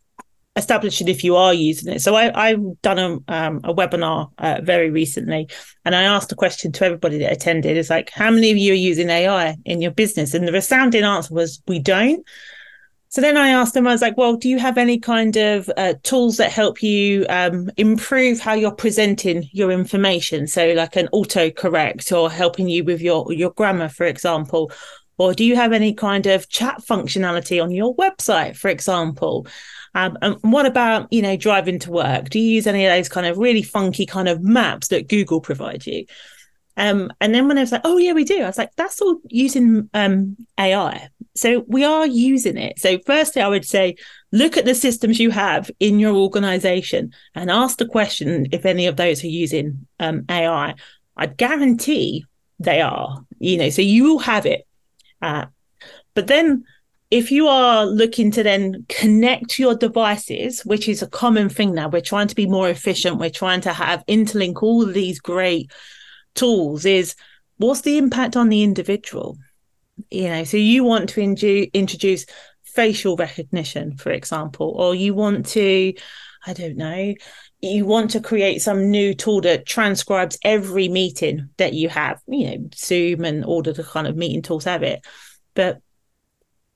establish 0.57 1.01
it 1.01 1.09
if 1.09 1.23
you 1.23 1.37
are 1.37 1.55
using 1.55 1.93
it. 1.93 2.01
So 2.01 2.17
I, 2.17 2.51
have 2.51 2.83
done 2.83 2.99
a, 2.99 3.33
um, 3.33 3.61
a 3.65 3.75
webinar 3.75 4.31
uh, 4.39 4.61
very 4.63 4.91
recently, 4.91 5.49
and 5.85 5.95
I 5.95 6.03
asked 6.03 6.33
a 6.33 6.37
question 6.37 6.73
to 6.73 6.85
everybody 6.85 7.19
that 7.19 7.33
attended: 7.33 7.77
It's 7.77 7.91
like, 7.91 8.11
how 8.11 8.31
many 8.31 8.51
of 8.51 8.57
you 8.57 8.73
are 8.73 8.77
using 8.77 9.11
AI 9.11 9.57
in 9.65 9.81
your 9.81 9.93
business?" 9.93 10.35
And 10.35 10.47
the 10.47 10.53
resounding 10.53 11.05
answer 11.05 11.35
was, 11.35 11.63
"We 11.67 11.79
don't." 11.79 12.27
So 13.11 13.21
then 13.21 13.37
I 13.37 13.49
asked 13.49 13.75
them, 13.75 13.89
I 13.89 13.93
was 13.93 14.03
like, 14.03 14.17
well, 14.17 14.37
do 14.37 14.49
you 14.49 14.61
have 14.61 14.79
any 14.79 14.97
kind 14.97 15.37
of 15.37 15.69
uh, 15.77 15.95
tools 16.05 16.37
that 16.37 16.53
help 16.53 16.81
you 16.81 17.27
um, 17.29 17.69
improve 17.77 18.39
how 18.39 18.53
you're 18.53 18.71
presenting 18.71 19.49
your 19.51 19.73
information? 19.73 20.47
So 20.47 20.75
like 20.75 20.95
an 20.95 21.09
autocorrect 21.13 22.17
or 22.17 22.31
helping 22.31 22.69
you 22.69 22.85
with 22.85 23.01
your, 23.01 23.33
your 23.33 23.51
grammar, 23.51 23.89
for 23.89 24.07
example. 24.07 24.71
Or 25.19 25.35
do 25.35 25.45
you 25.45 25.57
have 25.57 25.73
any 25.73 25.93
kind 25.93 26.27
of 26.27 26.49
chat 26.49 26.83
functionality 26.89 27.61
on 27.61 27.73
your 27.73 27.97
website, 27.97 28.57
for 28.57 28.69
example? 28.69 29.45
Um, 29.95 30.17
and 30.23 30.37
what 30.43 30.67
about, 30.67 31.13
you 31.13 31.23
know, 31.23 31.37
driving 31.37 31.79
to 31.81 31.91
work? 31.91 32.31
Do 32.31 32.39
you 32.39 32.51
use 32.51 32.67
any 32.67 32.87
of 32.87 32.93
those 32.93 33.09
kind 33.09 33.27
of 33.27 33.39
really 33.39 33.63
funky 33.63 34.07
kind 34.07 34.29
of 34.29 34.43
maps 34.43 34.89
that 34.89 35.09
Google 35.09 35.41
provides 35.41 35.87
you? 35.87 36.07
Um, 36.77 37.13
and 37.21 37.35
then 37.35 37.49
when 37.49 37.59
I 37.59 37.63
was 37.63 37.73
like, 37.73 37.83
oh, 37.85 37.99
yeah, 37.99 38.13
we 38.13 38.25
do, 38.25 38.43
I 38.43 38.47
was 38.47 38.57
like, 38.57 38.75
that's 38.77 39.03
all 39.03 39.19
using 39.29 39.91
um, 39.93 40.37
AI. 40.59 41.09
So 41.35 41.65
we 41.69 41.85
are 41.85 42.07
using 42.07 42.57
it. 42.57 42.79
So, 42.79 42.99
firstly, 43.05 43.43
I 43.43 43.49
would 43.49 43.65
say, 43.65 43.97
look 44.33 44.57
at 44.57 44.65
the 44.65 44.75
systems 44.75 45.21
you 45.21 45.31
have 45.31 45.71
in 45.81 45.99
your 45.99 46.15
organization 46.15 47.13
and 47.35 47.51
ask 47.51 47.79
the 47.79 47.87
question 47.87 48.47
if 48.53 48.65
any 48.65 48.87
of 48.87 48.97
those 48.97 49.23
are 49.25 49.29
using 49.29 49.87
um, 49.99 50.25
AI. 50.31 50.75
I 51.17 51.27
guarantee 51.27 52.25
they 52.59 52.81
are, 52.81 53.25
you 53.39 53.59
know, 53.59 53.71
so 53.71 53.83
you 53.83 54.05
will 54.05 54.19
have 54.21 54.47
it. 54.47 54.67
Uh, 55.21 55.47
but 56.15 56.29
then 56.29 56.65
if 57.11 57.33
you 57.33 57.49
are 57.49 57.87
looking 57.87 58.31
to 58.31 58.43
then 58.43 58.87
connect 58.89 59.59
your 59.59 59.75
devices, 59.75 60.61
which 60.61 60.89
is 60.89 61.03
a 61.03 61.09
common 61.09 61.49
thing 61.49 61.75
now, 61.75 61.89
we're 61.89 62.01
trying 62.01 62.29
to 62.29 62.37
be 62.37 62.47
more 62.47 62.69
efficient, 62.69 63.19
we're 63.19 63.31
trying 63.31 63.61
to 63.63 63.73
have 63.73 64.07
interlink 64.07 64.63
all 64.63 64.87
these 64.87 65.19
great 65.19 65.71
tools, 66.37 66.85
is 66.85 67.17
what's 67.57 67.81
the 67.81 67.99
impact 67.99 68.37
on 68.37 68.49
the 68.49 68.63
individual? 68.63 69.37
You 70.11 70.29
know, 70.29 70.45
so 70.45 70.57
you 70.57 70.85
want 70.85 71.09
to 71.11 71.21
in- 71.21 71.71
introduce 71.75 72.27
facial 72.63 73.17
recognition, 73.17 73.97
for 73.97 74.13
example, 74.13 74.69
or 74.79 74.95
you 74.95 75.13
want 75.13 75.47
to, 75.47 75.93
I 76.47 76.53
don't 76.53 76.77
know, 76.77 77.15
you 77.61 77.87
want 77.87 78.13
to 78.13 78.21
create 78.21 78.63
some 78.63 78.89
new 78.89 79.15
tool 79.15 79.41
that 79.41 79.67
transcribes 79.67 80.39
every 80.45 80.89
meeting 80.89 81.51
that 81.59 81.75
you 81.75 81.89
have, 81.89 82.21
you 82.29 82.47
know, 82.47 82.69
Zoom 82.75 83.25
and 83.25 83.45
all 83.45 83.63
the 83.63 83.75
kind 83.83 84.07
of 84.07 84.17
meeting 84.17 84.43
tools 84.43 84.65
have 84.65 84.85
it. 84.85 85.05
But 85.55 85.81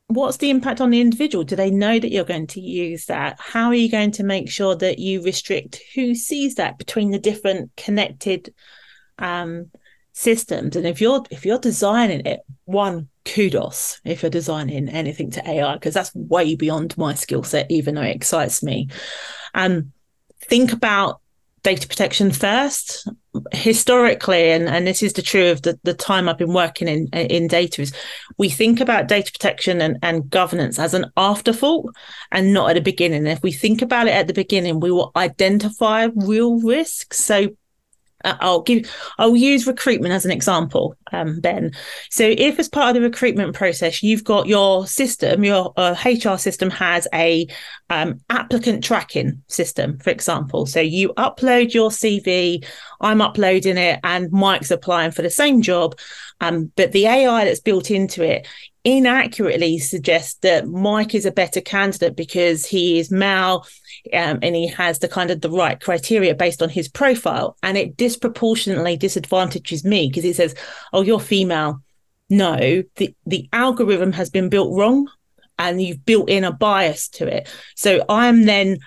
what's 0.08 0.36
the 0.36 0.50
impact 0.50 0.80
on 0.80 0.90
the 0.90 1.00
individual? 1.00 1.44
Do 1.44 1.56
they 1.56 1.70
know 1.70 1.98
that 1.98 2.10
you're 2.10 2.24
going 2.24 2.46
to 2.48 2.60
use 2.60 3.06
that? 3.06 3.36
How 3.40 3.68
are 3.68 3.74
you 3.74 3.90
going 3.90 4.12
to 4.12 4.24
make 4.24 4.50
sure 4.50 4.76
that 4.76 4.98
you 4.98 5.22
restrict 5.22 5.80
who 5.94 6.14
sees 6.14 6.56
that 6.56 6.78
between 6.78 7.10
the 7.10 7.18
different 7.18 7.70
connected 7.76 8.54
um, 9.18 9.70
systems? 10.12 10.76
And 10.76 10.86
if 10.86 11.00
you're 11.00 11.24
if 11.30 11.46
you're 11.46 11.58
designing 11.58 12.26
it, 12.26 12.40
one 12.64 13.08
kudos 13.24 14.00
if 14.04 14.22
you're 14.22 14.30
designing 14.30 14.86
anything 14.90 15.30
to 15.30 15.48
AI 15.48 15.74
because 15.74 15.94
that's 15.94 16.14
way 16.14 16.54
beyond 16.54 16.96
my 16.98 17.14
skill 17.14 17.42
set, 17.42 17.70
even 17.70 17.94
though 17.94 18.02
it 18.02 18.16
excites 18.16 18.62
me. 18.62 18.88
Um, 19.54 19.92
think 20.42 20.72
about 20.72 21.20
data 21.64 21.88
protection 21.88 22.30
first 22.30 23.08
historically 23.50 24.52
and, 24.52 24.68
and 24.68 24.86
this 24.86 25.02
is 25.02 25.14
the 25.14 25.22
true 25.22 25.50
of 25.50 25.62
the, 25.62 25.76
the 25.82 25.94
time 25.94 26.28
i've 26.28 26.38
been 26.38 26.52
working 26.52 26.86
in 26.86 27.08
in 27.08 27.48
data 27.48 27.82
is 27.82 27.92
we 28.38 28.48
think 28.48 28.80
about 28.80 29.08
data 29.08 29.32
protection 29.32 29.80
and, 29.80 29.98
and 30.02 30.30
governance 30.30 30.78
as 30.78 30.94
an 30.94 31.06
afterthought 31.16 31.94
and 32.32 32.52
not 32.52 32.70
at 32.70 32.74
the 32.74 32.80
beginning. 32.80 33.26
If 33.26 33.42
we 33.42 33.52
think 33.52 33.82
about 33.82 34.06
it 34.06 34.14
at 34.14 34.26
the 34.26 34.32
beginning 34.32 34.80
we 34.80 34.90
will 34.90 35.12
identify 35.16 36.08
real 36.14 36.60
risks. 36.60 37.18
So 37.18 37.48
I'll 38.24 38.62
give 38.62 38.90
I'll 39.18 39.36
use 39.36 39.66
recruitment 39.66 40.12
as 40.14 40.24
an 40.24 40.30
example, 40.30 40.96
um, 41.12 41.40
Ben. 41.40 41.72
So 42.10 42.24
if 42.36 42.58
as 42.58 42.68
part 42.68 42.88
of 42.88 42.94
the 42.94 43.08
recruitment 43.08 43.54
process 43.54 44.02
you've 44.02 44.24
got 44.24 44.46
your 44.46 44.86
system, 44.86 45.44
your 45.44 45.72
uh, 45.76 45.94
HR 46.04 46.38
system 46.38 46.70
has 46.70 47.06
a 47.12 47.46
um, 47.90 48.20
applicant 48.30 48.82
tracking 48.82 49.42
system, 49.48 49.98
for 49.98 50.10
example. 50.10 50.66
So 50.66 50.80
you 50.80 51.10
upload 51.14 51.74
your 51.74 51.90
CV, 51.90 52.64
I'm 53.00 53.20
uploading 53.20 53.76
it, 53.76 54.00
and 54.02 54.32
Mike's 54.32 54.70
applying 54.70 55.10
for 55.10 55.22
the 55.22 55.30
same 55.30 55.62
job. 55.62 55.98
Um, 56.40 56.72
but 56.76 56.92
the 56.92 57.06
AI 57.06 57.44
that's 57.44 57.60
built 57.60 57.90
into 57.90 58.22
it 58.22 58.46
inaccurately 58.84 59.78
suggests 59.78 60.34
that 60.40 60.68
Mike 60.68 61.14
is 61.14 61.24
a 61.24 61.32
better 61.32 61.60
candidate 61.60 62.14
because 62.16 62.66
he 62.66 62.98
is 62.98 63.10
male 63.10 63.66
um, 64.12 64.38
and 64.42 64.54
he 64.54 64.66
has 64.66 64.98
the 64.98 65.08
kind 65.08 65.30
of 65.30 65.40
the 65.40 65.50
right 65.50 65.80
criteria 65.80 66.34
based 66.34 66.62
on 66.62 66.68
his 66.68 66.88
profile 66.88 67.56
and 67.62 67.76
it 67.76 67.96
disproportionately 67.96 68.96
disadvantages 68.96 69.84
me 69.84 70.08
because 70.08 70.24
it 70.24 70.36
says 70.36 70.54
oh 70.92 71.02
you're 71.02 71.20
female 71.20 71.80
no 72.28 72.82
the 72.96 73.14
the 73.26 73.48
algorithm 73.52 74.12
has 74.12 74.30
been 74.30 74.48
built 74.48 74.76
wrong 74.76 75.08
and 75.58 75.80
you've 75.80 76.04
built 76.04 76.28
in 76.28 76.44
a 76.44 76.52
bias 76.52 77.08
to 77.08 77.26
it 77.26 77.48
so 77.74 78.04
i'm 78.08 78.44
then 78.44 78.78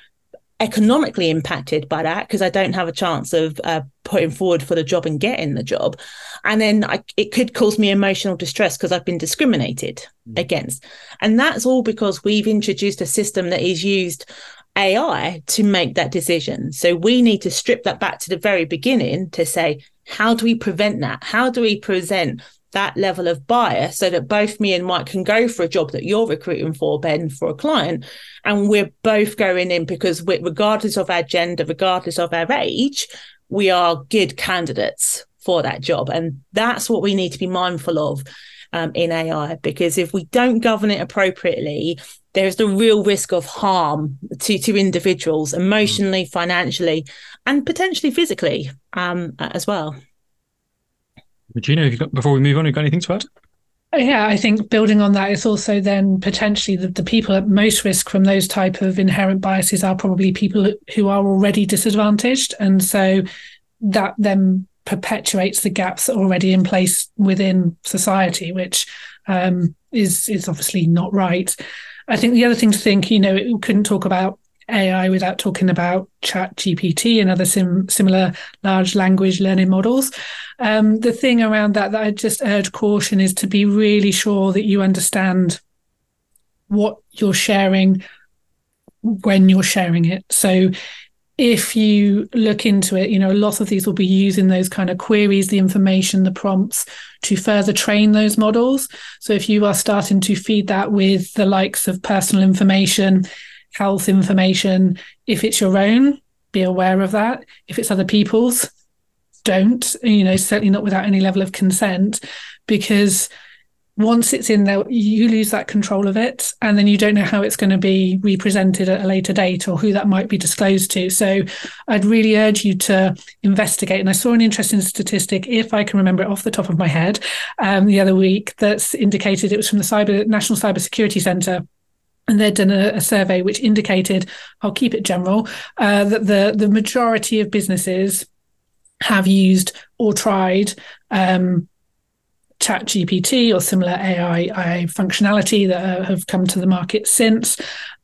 economically 0.60 1.30
impacted 1.30 1.88
by 1.88 2.02
that 2.02 2.28
because 2.28 2.42
I 2.42 2.50
don't 2.50 2.74
have 2.74 2.88
a 2.88 2.94
chance 2.94 3.32
of 3.32 3.60
uh, 3.64 3.82
putting 4.04 4.32
forward 4.32 4.64
for 4.64 4.74
the 4.74 4.84
job 4.84 5.06
and 5.06 5.20
getting 5.20 5.54
the 5.54 5.64
job. 5.64 6.00
And 6.44 6.60
then 6.60 6.84
I, 6.84 7.04
it 7.16 7.32
could 7.32 7.54
cause 7.54 7.78
me 7.78 7.92
emotional 7.92 8.36
distress 8.36 8.76
because 8.76 8.92
I've 8.92 9.06
been 9.06 9.20
discriminated 9.20 10.06
mm. 10.28 10.40
against. 10.40 10.84
And 11.22 11.40
that's 11.40 11.66
all 11.66 11.84
because 11.84 12.24
we've 12.24 12.48
introduced 12.48 13.02
a 13.02 13.06
system 13.06 13.52
that 13.52 13.62
is 13.62 13.84
used 13.84 14.32
AI 14.78 15.42
to 15.48 15.64
make 15.64 15.96
that 15.96 16.12
decision. 16.12 16.72
So 16.72 16.96
we 16.96 17.22
need 17.22 17.42
to 17.42 17.52
strip 17.52 17.84
that 17.84 18.00
back 18.00 18.20
to 18.20 18.30
the 18.30 18.38
very 18.38 18.66
beginning 18.66 19.32
to 19.32 19.46
say, 19.46 19.84
how 20.08 20.36
do 20.36 20.46
we 20.46 20.56
prevent 20.56 21.02
that? 21.02 21.24
How 21.24 21.50
do 21.50 21.62
we 21.62 21.80
present 21.80 22.42
that 22.72 22.96
level 22.96 23.28
of 23.28 23.48
bias 23.48 23.98
so 23.98 24.10
that 24.10 24.28
both 24.28 24.60
me 24.60 24.74
and 24.74 24.86
Mike 24.86 25.08
can 25.08 25.24
go 25.24 25.48
for 25.48 25.64
a 25.64 25.70
job 25.70 25.92
that 25.92 26.04
you're 26.04 26.28
recruiting 26.28 26.74
for, 26.74 27.00
Ben, 27.00 27.30
for 27.30 27.50
a 27.50 27.54
client, 27.56 28.06
and 28.44 28.70
we're 28.70 28.92
both 29.04 29.38
going 29.38 29.72
in 29.72 29.86
because 29.86 30.22
regardless 30.22 30.98
of 30.98 31.10
our 31.10 31.24
gender, 31.24 31.66
regardless 31.66 32.20
of 32.20 32.34
our 32.34 32.52
age, 32.52 33.08
we 33.50 33.70
are 33.70 34.04
good 34.10 34.38
candidates 34.38 35.26
for 35.40 35.64
that 35.64 35.82
job. 35.82 36.10
And 36.10 36.42
that's 36.52 36.90
what 36.90 37.02
we 37.02 37.16
need 37.16 37.32
to 37.32 37.40
be 37.40 37.48
mindful 37.48 37.98
of 37.98 38.24
um, 38.74 38.92
in 38.94 39.12
AI, 39.12 39.56
because 39.56 39.98
if 39.98 40.14
we 40.14 40.26
don't 40.26 40.60
govern 40.60 40.92
it 40.92 41.02
appropriately, 41.02 41.98
there's 42.38 42.58
the 42.58 42.68
real 42.68 43.04
risk 43.04 43.34
of 43.34 43.48
harm 43.48 44.16
to, 44.38 44.60
to 44.60 44.78
individuals 44.78 45.54
emotionally, 45.54 46.24
financially, 46.26 47.04
and 47.48 47.66
potentially 47.66 48.12
physically 48.12 48.70
um, 48.94 49.34
as 49.40 49.66
well. 49.66 49.96
Regina, 51.56 51.90
got, 51.96 52.14
before 52.14 52.34
we 52.34 52.40
move 52.40 52.60
on, 52.60 52.66
have 52.66 52.70
you 52.70 52.74
got 52.74 52.82
anything 52.82 53.00
to 53.00 53.14
add? 53.14 53.26
Yeah, 53.96 54.28
I 54.28 54.38
think 54.38 54.70
building 54.70 55.02
on 55.02 55.14
that, 55.14 55.32
it's 55.32 55.48
also 55.48 55.82
then 55.82 56.20
potentially 56.20 56.78
the, 56.78 56.90
the 56.90 57.02
people 57.02 57.34
at 57.34 57.48
most 57.48 57.84
risk 57.84 58.08
from 58.08 58.26
those 58.26 58.48
type 58.48 58.84
of 58.84 59.00
inherent 59.00 59.42
biases 59.42 59.84
are 59.84 59.96
probably 59.96 60.32
people 60.32 60.72
who 60.94 61.08
are 61.08 61.26
already 61.26 61.66
disadvantaged, 61.66 62.54
and 62.60 62.84
so 62.84 63.24
that 63.82 64.14
then 64.20 64.68
perpetuates 64.86 65.62
the 65.62 65.72
gaps 65.72 66.06
that 66.06 66.14
are 66.14 66.20
already 66.20 66.54
in 66.54 66.64
place 66.64 67.10
within 67.18 67.76
society, 67.84 68.52
which 68.52 68.86
um, 69.26 69.74
is 69.92 70.30
is 70.30 70.48
obviously 70.48 70.86
not 70.86 71.12
right. 71.12 71.56
I 72.08 72.18
think 72.18 72.34
the 72.34 72.46
other 72.46 72.56
thing 72.56 72.72
to 72.72 72.78
think, 72.78 73.12
you 73.12 73.20
know, 73.20 73.34
we 73.34 73.58
couldn't 73.60 73.86
talk 73.86 74.06
about 74.06 74.40
AI 74.70 75.10
without 75.10 75.38
talking 75.38 75.70
about 75.70 76.10
Chat 76.22 76.56
GPT 76.56 77.22
and 77.22 77.30
other 77.30 77.46
sim- 77.46 77.88
similar 77.90 78.34
large 78.64 78.96
language 78.96 79.40
learning 79.40 79.70
models. 79.70 80.12
Um, 80.60 81.00
the 81.00 81.14
thing 81.14 81.42
around 81.42 81.74
that 81.76 81.92
that 81.92 82.04
I 82.04 82.12
just 82.12 82.42
urge 82.42 82.72
caution 82.72 83.22
is 83.22 83.34
to 83.36 83.48
be 83.48 83.66
really 83.66 84.12
sure 84.12 84.52
that 84.54 84.66
you 84.66 84.82
understand 84.82 85.60
what 86.68 86.98
you're 87.12 87.34
sharing 87.34 88.04
when 89.02 89.48
you're 89.48 89.64
sharing 89.64 90.06
it. 90.06 90.26
So 90.30 90.70
if 91.38 91.76
you 91.76 92.28
look 92.34 92.66
into 92.66 92.96
it, 92.96 93.10
you 93.10 93.20
know, 93.20 93.32
a 93.32 93.34
lot 93.34 93.62
of 93.62 93.70
these 93.70 93.86
will 93.86 93.94
be 93.94 94.06
using 94.06 94.48
those 94.48 94.68
kind 94.68 94.90
of 94.90 94.98
queries, 94.98 95.50
the 95.50 95.60
information, 95.60 96.24
the 96.24 96.32
prompts 96.32 96.86
to 97.24 97.36
further 97.36 97.74
train 97.74 98.12
those 98.12 98.38
models. 98.38 98.90
So 99.20 99.34
if 99.34 99.48
you 99.48 99.66
are 99.66 99.76
starting 99.76 100.20
to 100.22 100.36
feed 100.36 100.68
that 100.68 100.92
with 100.92 101.34
the 101.34 101.46
likes 101.46 101.88
of 101.88 102.02
personal 102.02 102.44
information, 102.44 103.26
health 103.74 104.10
information. 104.10 104.98
If 105.28 105.44
it's 105.44 105.62
your 105.62 105.78
own, 105.78 106.20
be 106.52 106.64
aware 106.64 107.02
of 107.02 107.12
that. 107.12 107.46
If 107.68 107.78
it's 107.78 107.92
other 107.92 108.06
people's, 108.06 108.72
don't, 109.44 109.96
you 110.02 110.24
know, 110.24 110.36
certainly 110.36 110.72
not 110.72 110.84
without 110.84 111.06
any 111.06 111.20
level 111.20 111.44
of 111.44 111.52
consent, 111.52 112.20
because 112.66 113.30
once 113.98 114.32
it's 114.32 114.50
in 114.50 114.64
there, 114.64 114.84
you 114.90 115.28
lose 115.28 115.50
that 115.52 115.68
control 115.68 116.08
of 116.08 116.16
it. 116.16 116.54
And 116.62 116.78
then 116.78 116.88
you 116.88 116.98
don't 116.98 117.16
know 117.16 117.24
how 117.24 117.42
it's 117.42 117.56
going 117.56 117.72
to 117.72 117.78
be 117.78 118.20
represented 118.22 118.90
at 118.90 119.04
a 119.04 119.08
later 119.08 119.34
date 119.34 119.68
or 119.68 119.78
who 119.78 119.92
that 119.94 120.08
might 120.08 120.30
be 120.30 120.38
disclosed 120.38 120.92
to. 120.92 121.10
So 121.10 121.42
I'd 121.88 122.06
really 122.06 122.38
urge 122.38 122.64
you 122.64 122.76
to 122.76 123.16
investigate. 123.42 124.00
And 124.00 124.10
I 124.10 124.14
saw 124.14 124.34
an 124.34 124.42
interesting 124.42 124.82
statistic, 124.82 125.48
if 125.48 125.74
I 125.74 125.84
can 125.84 125.98
remember 125.98 126.22
it 126.22 126.30
off 126.30 126.44
the 126.44 126.52
top 126.52 126.70
of 126.70 126.78
my 126.78 126.88
head, 126.88 127.20
um, 127.58 127.86
the 127.86 128.00
other 128.00 128.16
week 128.16 128.56
that's 128.58 128.94
indicated 128.94 129.52
it 129.52 129.58
was 129.58 129.70
from 129.70 129.80
the 129.80 129.84
Cyber 129.84 130.28
National 130.28 130.60
Cybersecurity 130.60 131.22
Centre 131.22 131.68
and 132.28 132.40
they'd 132.40 132.56
done 132.56 132.72
a, 132.72 132.90
a, 132.90 133.02
survey 133.02 133.42
which 133.42 133.62
indicated, 133.62 134.30
I'll 134.62 134.74
keep 134.74 134.94
it 134.94 135.04
general, 135.04 135.48
uh, 135.78 136.04
that 136.04 136.26
the 136.26 136.54
the 136.54 136.68
majority 136.68 137.40
of 137.40 137.50
businesses 137.50 138.28
have 139.02 139.28
used 139.28 139.72
or 139.98 140.14
tried 140.14 140.74
um, 141.10 141.70
Chat 142.60 142.86
GPT 142.86 143.54
or 143.56 143.62
similar 143.62 143.92
AI, 143.92 144.86
functionality 144.86 145.68
that 145.68 146.00
uh, 146.00 146.04
have 146.04 146.28
come 146.28 146.46
to 146.48 146.60
the 146.60 146.68
market 146.68 147.08
since. 147.08 147.60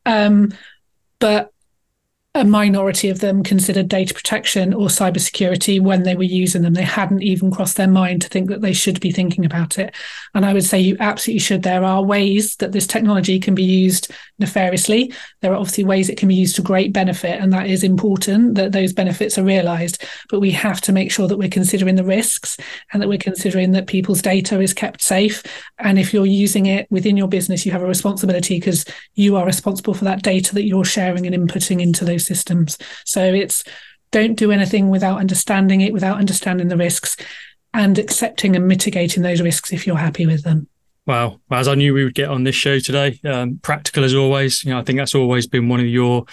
Um, 0.05 0.53
but 1.19 1.51
a 2.35 2.43
minority 2.43 3.09
of 3.09 3.19
them 3.19 3.43
considered 3.43 3.87
data 3.87 4.11
protection 4.11 4.73
or 4.73 4.87
cybersecurity 4.87 5.79
when 5.79 6.01
they 6.01 6.15
were 6.15 6.23
using 6.23 6.63
them. 6.63 6.73
They 6.73 6.81
hadn't 6.81 7.21
even 7.21 7.51
crossed 7.51 7.77
their 7.77 7.87
mind 7.87 8.23
to 8.23 8.27
think 8.29 8.49
that 8.49 8.61
they 8.61 8.73
should 8.73 8.99
be 8.99 9.11
thinking 9.11 9.45
about 9.45 9.77
it. 9.77 9.93
And 10.33 10.43
I 10.43 10.51
would 10.51 10.63
say 10.63 10.79
you 10.79 10.97
absolutely 10.99 11.41
should. 11.41 11.61
There 11.61 11.83
are 11.83 12.03
ways 12.03 12.55
that 12.55 12.71
this 12.71 12.87
technology 12.87 13.39
can 13.39 13.53
be 13.53 13.63
used 13.63 14.11
nefariously. 14.39 15.13
There 15.41 15.53
are 15.53 15.57
obviously 15.57 15.83
ways 15.83 16.09
it 16.09 16.17
can 16.17 16.27
be 16.27 16.33
used 16.33 16.55
to 16.55 16.63
great 16.63 16.91
benefit, 16.91 17.39
and 17.39 17.53
that 17.53 17.67
is 17.67 17.83
important 17.83 18.55
that 18.55 18.71
those 18.71 18.93
benefits 18.93 19.37
are 19.37 19.43
realized. 19.43 20.03
But 20.29 20.39
we 20.39 20.49
have 20.51 20.81
to 20.81 20.91
make 20.91 21.11
sure 21.11 21.27
that 21.27 21.37
we're 21.37 21.49
considering 21.49 21.95
the 21.95 22.03
risks 22.03 22.57
and 22.91 23.01
that 23.01 23.09
we're 23.09 23.19
considering 23.19 23.73
that 23.73 23.85
people's 23.85 24.23
data 24.23 24.59
is 24.59 24.73
kept 24.73 25.03
safe. 25.03 25.43
And 25.77 25.99
if 25.99 26.13
you're 26.13 26.25
using 26.25 26.65
it 26.65 26.87
within 26.89 27.15
your 27.15 27.27
business, 27.27 27.63
you 27.63 27.71
have 27.73 27.83
a 27.83 27.87
responsibility 27.87 28.55
because 28.55 28.85
you 29.13 29.35
are 29.35 29.45
responsible 29.45 29.93
for 29.93 30.05
that 30.05 30.23
data 30.23 30.55
that 30.55 30.65
you're 30.65 30.83
sharing 30.83 31.27
and 31.27 31.35
inputting 31.35 31.79
into 31.79 32.03
those 32.03 32.22
systems. 32.25 32.77
So 33.05 33.23
it's 33.23 33.63
don't 34.11 34.35
do 34.35 34.51
anything 34.51 34.89
without 34.89 35.19
understanding 35.19 35.81
it, 35.81 35.93
without 35.93 36.19
understanding 36.19 36.67
the 36.67 36.77
risks 36.77 37.17
and 37.73 37.97
accepting 37.97 38.55
and 38.55 38.67
mitigating 38.67 39.23
those 39.23 39.41
risks 39.41 39.73
if 39.73 39.87
you're 39.87 39.97
happy 39.97 40.25
with 40.25 40.43
them. 40.43 40.67
Wow. 41.05 41.41
As 41.51 41.67
I 41.67 41.75
knew 41.75 41.93
we 41.93 42.03
would 42.03 42.15
get 42.15 42.29
on 42.29 42.43
this 42.43 42.55
show 42.55 42.79
today, 42.79 43.19
um, 43.25 43.59
practical 43.61 44.03
as 44.03 44.13
always. 44.13 44.63
You 44.63 44.71
know, 44.71 44.79
I 44.79 44.83
think 44.83 44.99
that's 44.99 45.15
always 45.15 45.47
been 45.47 45.67
one 45.67 45.79
of 45.79 45.87
your 45.87 46.25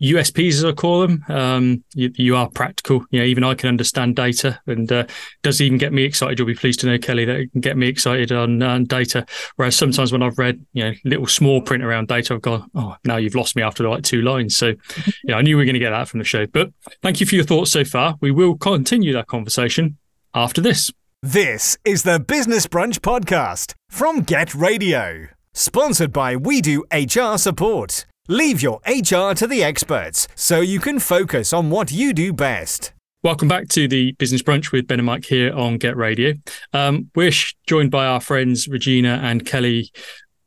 USPs, 0.00 0.54
as 0.54 0.64
I 0.64 0.72
call 0.72 1.00
them. 1.00 1.24
Um, 1.28 1.84
you, 1.94 2.10
you, 2.14 2.36
are 2.36 2.48
practical. 2.48 3.04
You 3.10 3.20
know, 3.20 3.26
even 3.26 3.44
I 3.44 3.54
can 3.54 3.68
understand 3.68 4.16
data, 4.16 4.60
and 4.66 4.90
uh, 4.90 5.06
does 5.42 5.60
even 5.60 5.78
get 5.78 5.92
me 5.92 6.02
excited. 6.02 6.38
You'll 6.38 6.46
be 6.46 6.54
pleased 6.54 6.80
to 6.80 6.86
know, 6.86 6.98
Kellie, 6.98 7.24
that 7.24 7.36
it 7.36 7.52
can 7.52 7.60
get 7.60 7.76
me 7.76 7.88
excited 7.88 8.32
on 8.32 8.62
uh, 8.62 8.78
data. 8.80 9.26
Whereas 9.56 9.76
sometimes 9.76 10.12
when 10.12 10.22
I've 10.22 10.38
read, 10.38 10.64
you 10.72 10.84
know, 10.84 10.92
little 11.04 11.26
small 11.26 11.60
print 11.60 11.84
around 11.84 12.08
data, 12.08 12.34
I've 12.34 12.42
gone, 12.42 12.68
oh, 12.74 12.96
now 13.04 13.16
you've 13.16 13.34
lost 13.34 13.56
me 13.56 13.62
after 13.62 13.88
like 13.88 14.02
two 14.02 14.22
lines. 14.22 14.56
So, 14.56 14.74
yeah, 15.24 15.36
I 15.36 15.42
knew 15.42 15.56
we 15.56 15.62
were 15.62 15.66
going 15.66 15.74
to 15.74 15.80
get 15.80 15.90
that 15.90 16.08
from 16.08 16.18
the 16.18 16.24
show. 16.24 16.46
But 16.46 16.72
thank 17.02 17.20
you 17.20 17.26
for 17.26 17.34
your 17.34 17.44
thoughts 17.44 17.70
so 17.70 17.84
far. 17.84 18.16
We 18.20 18.30
will 18.30 18.56
continue 18.56 19.12
that 19.12 19.26
conversation 19.26 19.98
after 20.34 20.60
this. 20.60 20.90
This 21.22 21.78
is 21.84 22.02
the 22.02 22.18
Business 22.18 22.66
Brunch 22.66 22.98
podcast 22.98 23.74
from 23.88 24.22
Get 24.22 24.54
Radio, 24.56 25.28
sponsored 25.52 26.12
by 26.12 26.34
We 26.34 26.60
Do 26.60 26.84
HR 26.92 27.38
Support. 27.38 28.06
Leave 28.32 28.62
your 28.62 28.80
HR 28.86 29.34
to 29.34 29.46
the 29.46 29.62
experts 29.62 30.26
so 30.34 30.62
you 30.62 30.80
can 30.80 30.98
focus 30.98 31.52
on 31.52 31.68
what 31.68 31.92
you 31.92 32.14
do 32.14 32.32
best. 32.32 32.94
Welcome 33.22 33.46
back 33.46 33.68
to 33.68 33.86
the 33.86 34.12
Business 34.12 34.42
Brunch 34.42 34.72
with 34.72 34.86
Ben 34.86 35.00
and 35.00 35.04
Mike 35.04 35.26
here 35.26 35.52
on 35.52 35.76
Get 35.76 35.98
Radio. 35.98 36.32
Um, 36.72 37.10
we're 37.14 37.32
joined 37.66 37.90
by 37.90 38.06
our 38.06 38.22
friends 38.22 38.68
Regina 38.68 39.20
and 39.22 39.44
Kellie, 39.44 39.92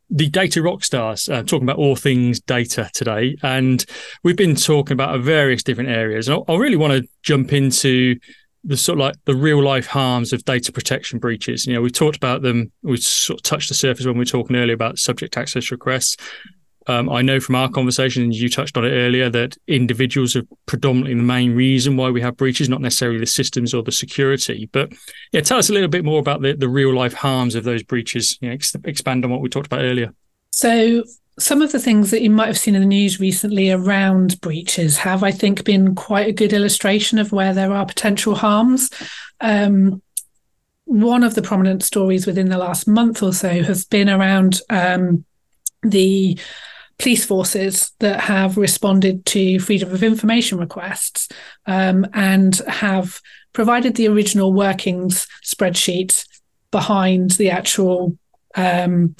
the 0.09 0.29
data 0.31 0.63
rock 0.63 0.83
stars, 0.83 1.29
uh, 1.29 1.43
talking 1.43 1.61
about 1.61 1.77
all 1.77 1.95
things 1.95 2.39
data 2.39 2.89
today. 2.95 3.37
And 3.43 3.85
we've 4.23 4.35
been 4.35 4.55
talking 4.55 4.93
about 4.93 5.21
various 5.21 5.61
different 5.61 5.91
areas. 5.91 6.27
And 6.27 6.43
I, 6.47 6.53
I 6.53 6.57
really 6.57 6.77
want 6.77 6.93
to 6.93 7.07
jump 7.21 7.53
into 7.53 8.15
the 8.63 8.77
sort 8.77 8.97
of 8.97 9.01
like 9.01 9.15
the 9.25 9.35
real 9.35 9.61
life 9.61 9.85
harms 9.85 10.33
of 10.33 10.43
data 10.43 10.71
protection 10.71 11.19
breaches. 11.19 11.67
You 11.67 11.75
know, 11.75 11.81
we 11.81 11.91
talked 11.91 12.17
about 12.17 12.41
them. 12.41 12.71
We 12.81 12.97
sort 12.97 13.41
of 13.41 13.43
touched 13.43 13.69
the 13.69 13.75
surface 13.75 14.07
when 14.07 14.15
we 14.15 14.21
were 14.21 14.25
talking 14.25 14.55
earlier 14.55 14.73
about 14.73 14.97
subject 14.97 15.37
access 15.37 15.69
requests 15.69 16.17
Um, 16.87 17.09
I 17.09 17.21
know 17.21 17.39
from 17.39 17.55
our 17.55 17.69
conversation, 17.69 18.23
and 18.23 18.35
you 18.35 18.49
touched 18.49 18.77
on 18.77 18.85
it 18.85 18.91
earlier, 18.91 19.29
that 19.31 19.57
individuals 19.67 20.35
are 20.35 20.43
predominantly 20.65 21.15
the 21.15 21.23
main 21.23 21.55
reason 21.55 21.97
why 21.97 22.09
we 22.11 22.21
have 22.21 22.37
breaches, 22.37 22.69
not 22.69 22.81
necessarily 22.81 23.19
the 23.19 23.25
systems 23.25 23.73
or 23.73 23.81
the 23.81 23.91
security. 23.91 24.69
But 24.71 24.91
yeah, 25.31 25.41
tell 25.41 25.57
us 25.57 25.69
a 25.69 25.73
little 25.73 25.89
bit 25.89 26.05
more 26.05 26.19
about 26.19 26.41
the, 26.41 26.53
the 26.53 26.69
real 26.69 26.93
life 26.93 27.13
harms 27.13 27.55
of 27.55 27.63
those 27.63 27.83
breaches. 27.83 28.37
You 28.41 28.49
know, 28.49 28.53
ex- 28.53 28.75
expand 28.83 29.25
on 29.25 29.31
what 29.31 29.41
we 29.41 29.49
talked 29.49 29.67
about 29.67 29.81
earlier. 29.81 30.13
So, 30.51 31.03
some 31.39 31.61
of 31.61 31.71
the 31.71 31.79
things 31.79 32.11
that 32.11 32.21
you 32.21 32.29
might 32.29 32.47
have 32.47 32.57
seen 32.57 32.75
in 32.75 32.81
the 32.81 32.87
news 32.87 33.19
recently 33.19 33.71
around 33.71 34.39
breaches 34.39 34.97
have, 34.97 35.23
I 35.23 35.31
think, 35.31 35.65
been 35.65 35.95
quite 35.95 36.27
a 36.27 36.33
good 36.33 36.53
illustration 36.53 37.17
of 37.17 37.31
where 37.31 37.53
there 37.53 37.73
are 37.73 37.85
potential 37.85 38.35
harms. 38.35 38.89
Um, 39.41 40.01
one 40.85 41.23
of 41.23 41.33
the 41.33 41.41
prominent 41.41 41.83
stories 41.83 42.27
within 42.27 42.49
the 42.49 42.57
last 42.57 42.87
month 42.87 43.23
or 43.23 43.33
so 43.33 43.63
has 43.63 43.85
been 43.85 44.07
around 44.07 44.61
um, 44.69 45.25
the 45.81 46.39
police 46.97 47.25
forces 47.25 47.91
that 47.99 48.21
have 48.21 48.57
responded 48.57 49.25
to 49.25 49.59
freedom 49.59 49.91
of 49.91 50.03
information 50.03 50.57
requests 50.57 51.29
um, 51.65 52.05
and 52.13 52.55
have 52.67 53.19
provided 53.53 53.95
the 53.95 54.07
original 54.07 54.53
workings 54.53 55.27
spreadsheet 55.43 56.25
behind 56.71 57.31
the 57.31 57.49
actual 57.49 58.17
um, 58.55 59.15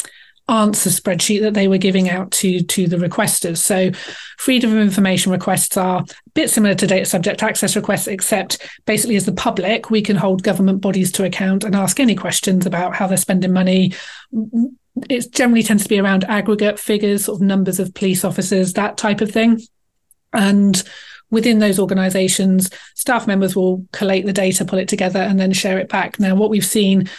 answer 0.48 0.90
spreadsheet 0.90 1.42
that 1.42 1.56
they 1.56 1.68
were 1.68 1.78
giving 1.78 2.10
out 2.10 2.32
to 2.32 2.62
to 2.62 2.88
the 2.88 2.98
requesters. 2.98 3.58
So 3.58 3.92
freedom 4.38 4.72
of 4.72 4.78
information 4.78 5.32
requests 5.32 5.76
are 5.76 6.02
a 6.02 6.32
bit 6.34 6.50
similar 6.50 6.76
to 6.76 6.88
data 6.88 7.06
subject 7.06 7.42
access 7.42 7.76
requests, 7.76 8.08
except 8.08 8.62
basically 8.86 9.16
as 9.16 9.26
the 9.26 9.34
public, 9.34 9.90
we 9.90 10.02
can 10.02 10.16
hold 10.16 10.44
government 10.44 10.82
bodies 10.82 11.12
to 11.14 11.26
account 11.26 11.64
and 11.64 11.76
ask 11.76 12.00
any 12.00 12.16
questions 12.16 12.66
about 12.66 12.96
how 12.96 13.08
they're 13.08 13.18
spending 13.18 13.54
money. 13.54 13.94
It 15.10 15.32
generally 15.32 15.64
tends 15.64 15.84
to 15.84 15.90
be 15.90 16.00
around 16.00 16.24
aggregate 16.26 16.80
figures, 16.80 17.26
sort 17.26 17.42
of 17.42 17.48
numbers 17.48 17.80
of 17.80 17.94
police 17.94 18.24
officers, 18.24 18.74
that 18.74 18.98
type 18.98 19.22
of 19.22 19.32
thing. 19.32 19.62
And 20.34 20.82
within 21.30 21.60
those 21.60 21.80
organizations, 21.80 22.70
staff 22.94 23.28
members 23.28 23.56
will 23.56 23.86
collate 23.92 24.26
the 24.26 24.34
data, 24.34 24.66
pull 24.66 24.80
it 24.80 24.88
together, 24.88 25.20
and 25.20 25.40
then 25.40 25.52
share 25.52 25.80
it 25.80 25.90
back. 25.90 26.20
Now, 26.20 26.36
what 26.36 26.50
we've 26.50 26.66
seen 26.66 27.10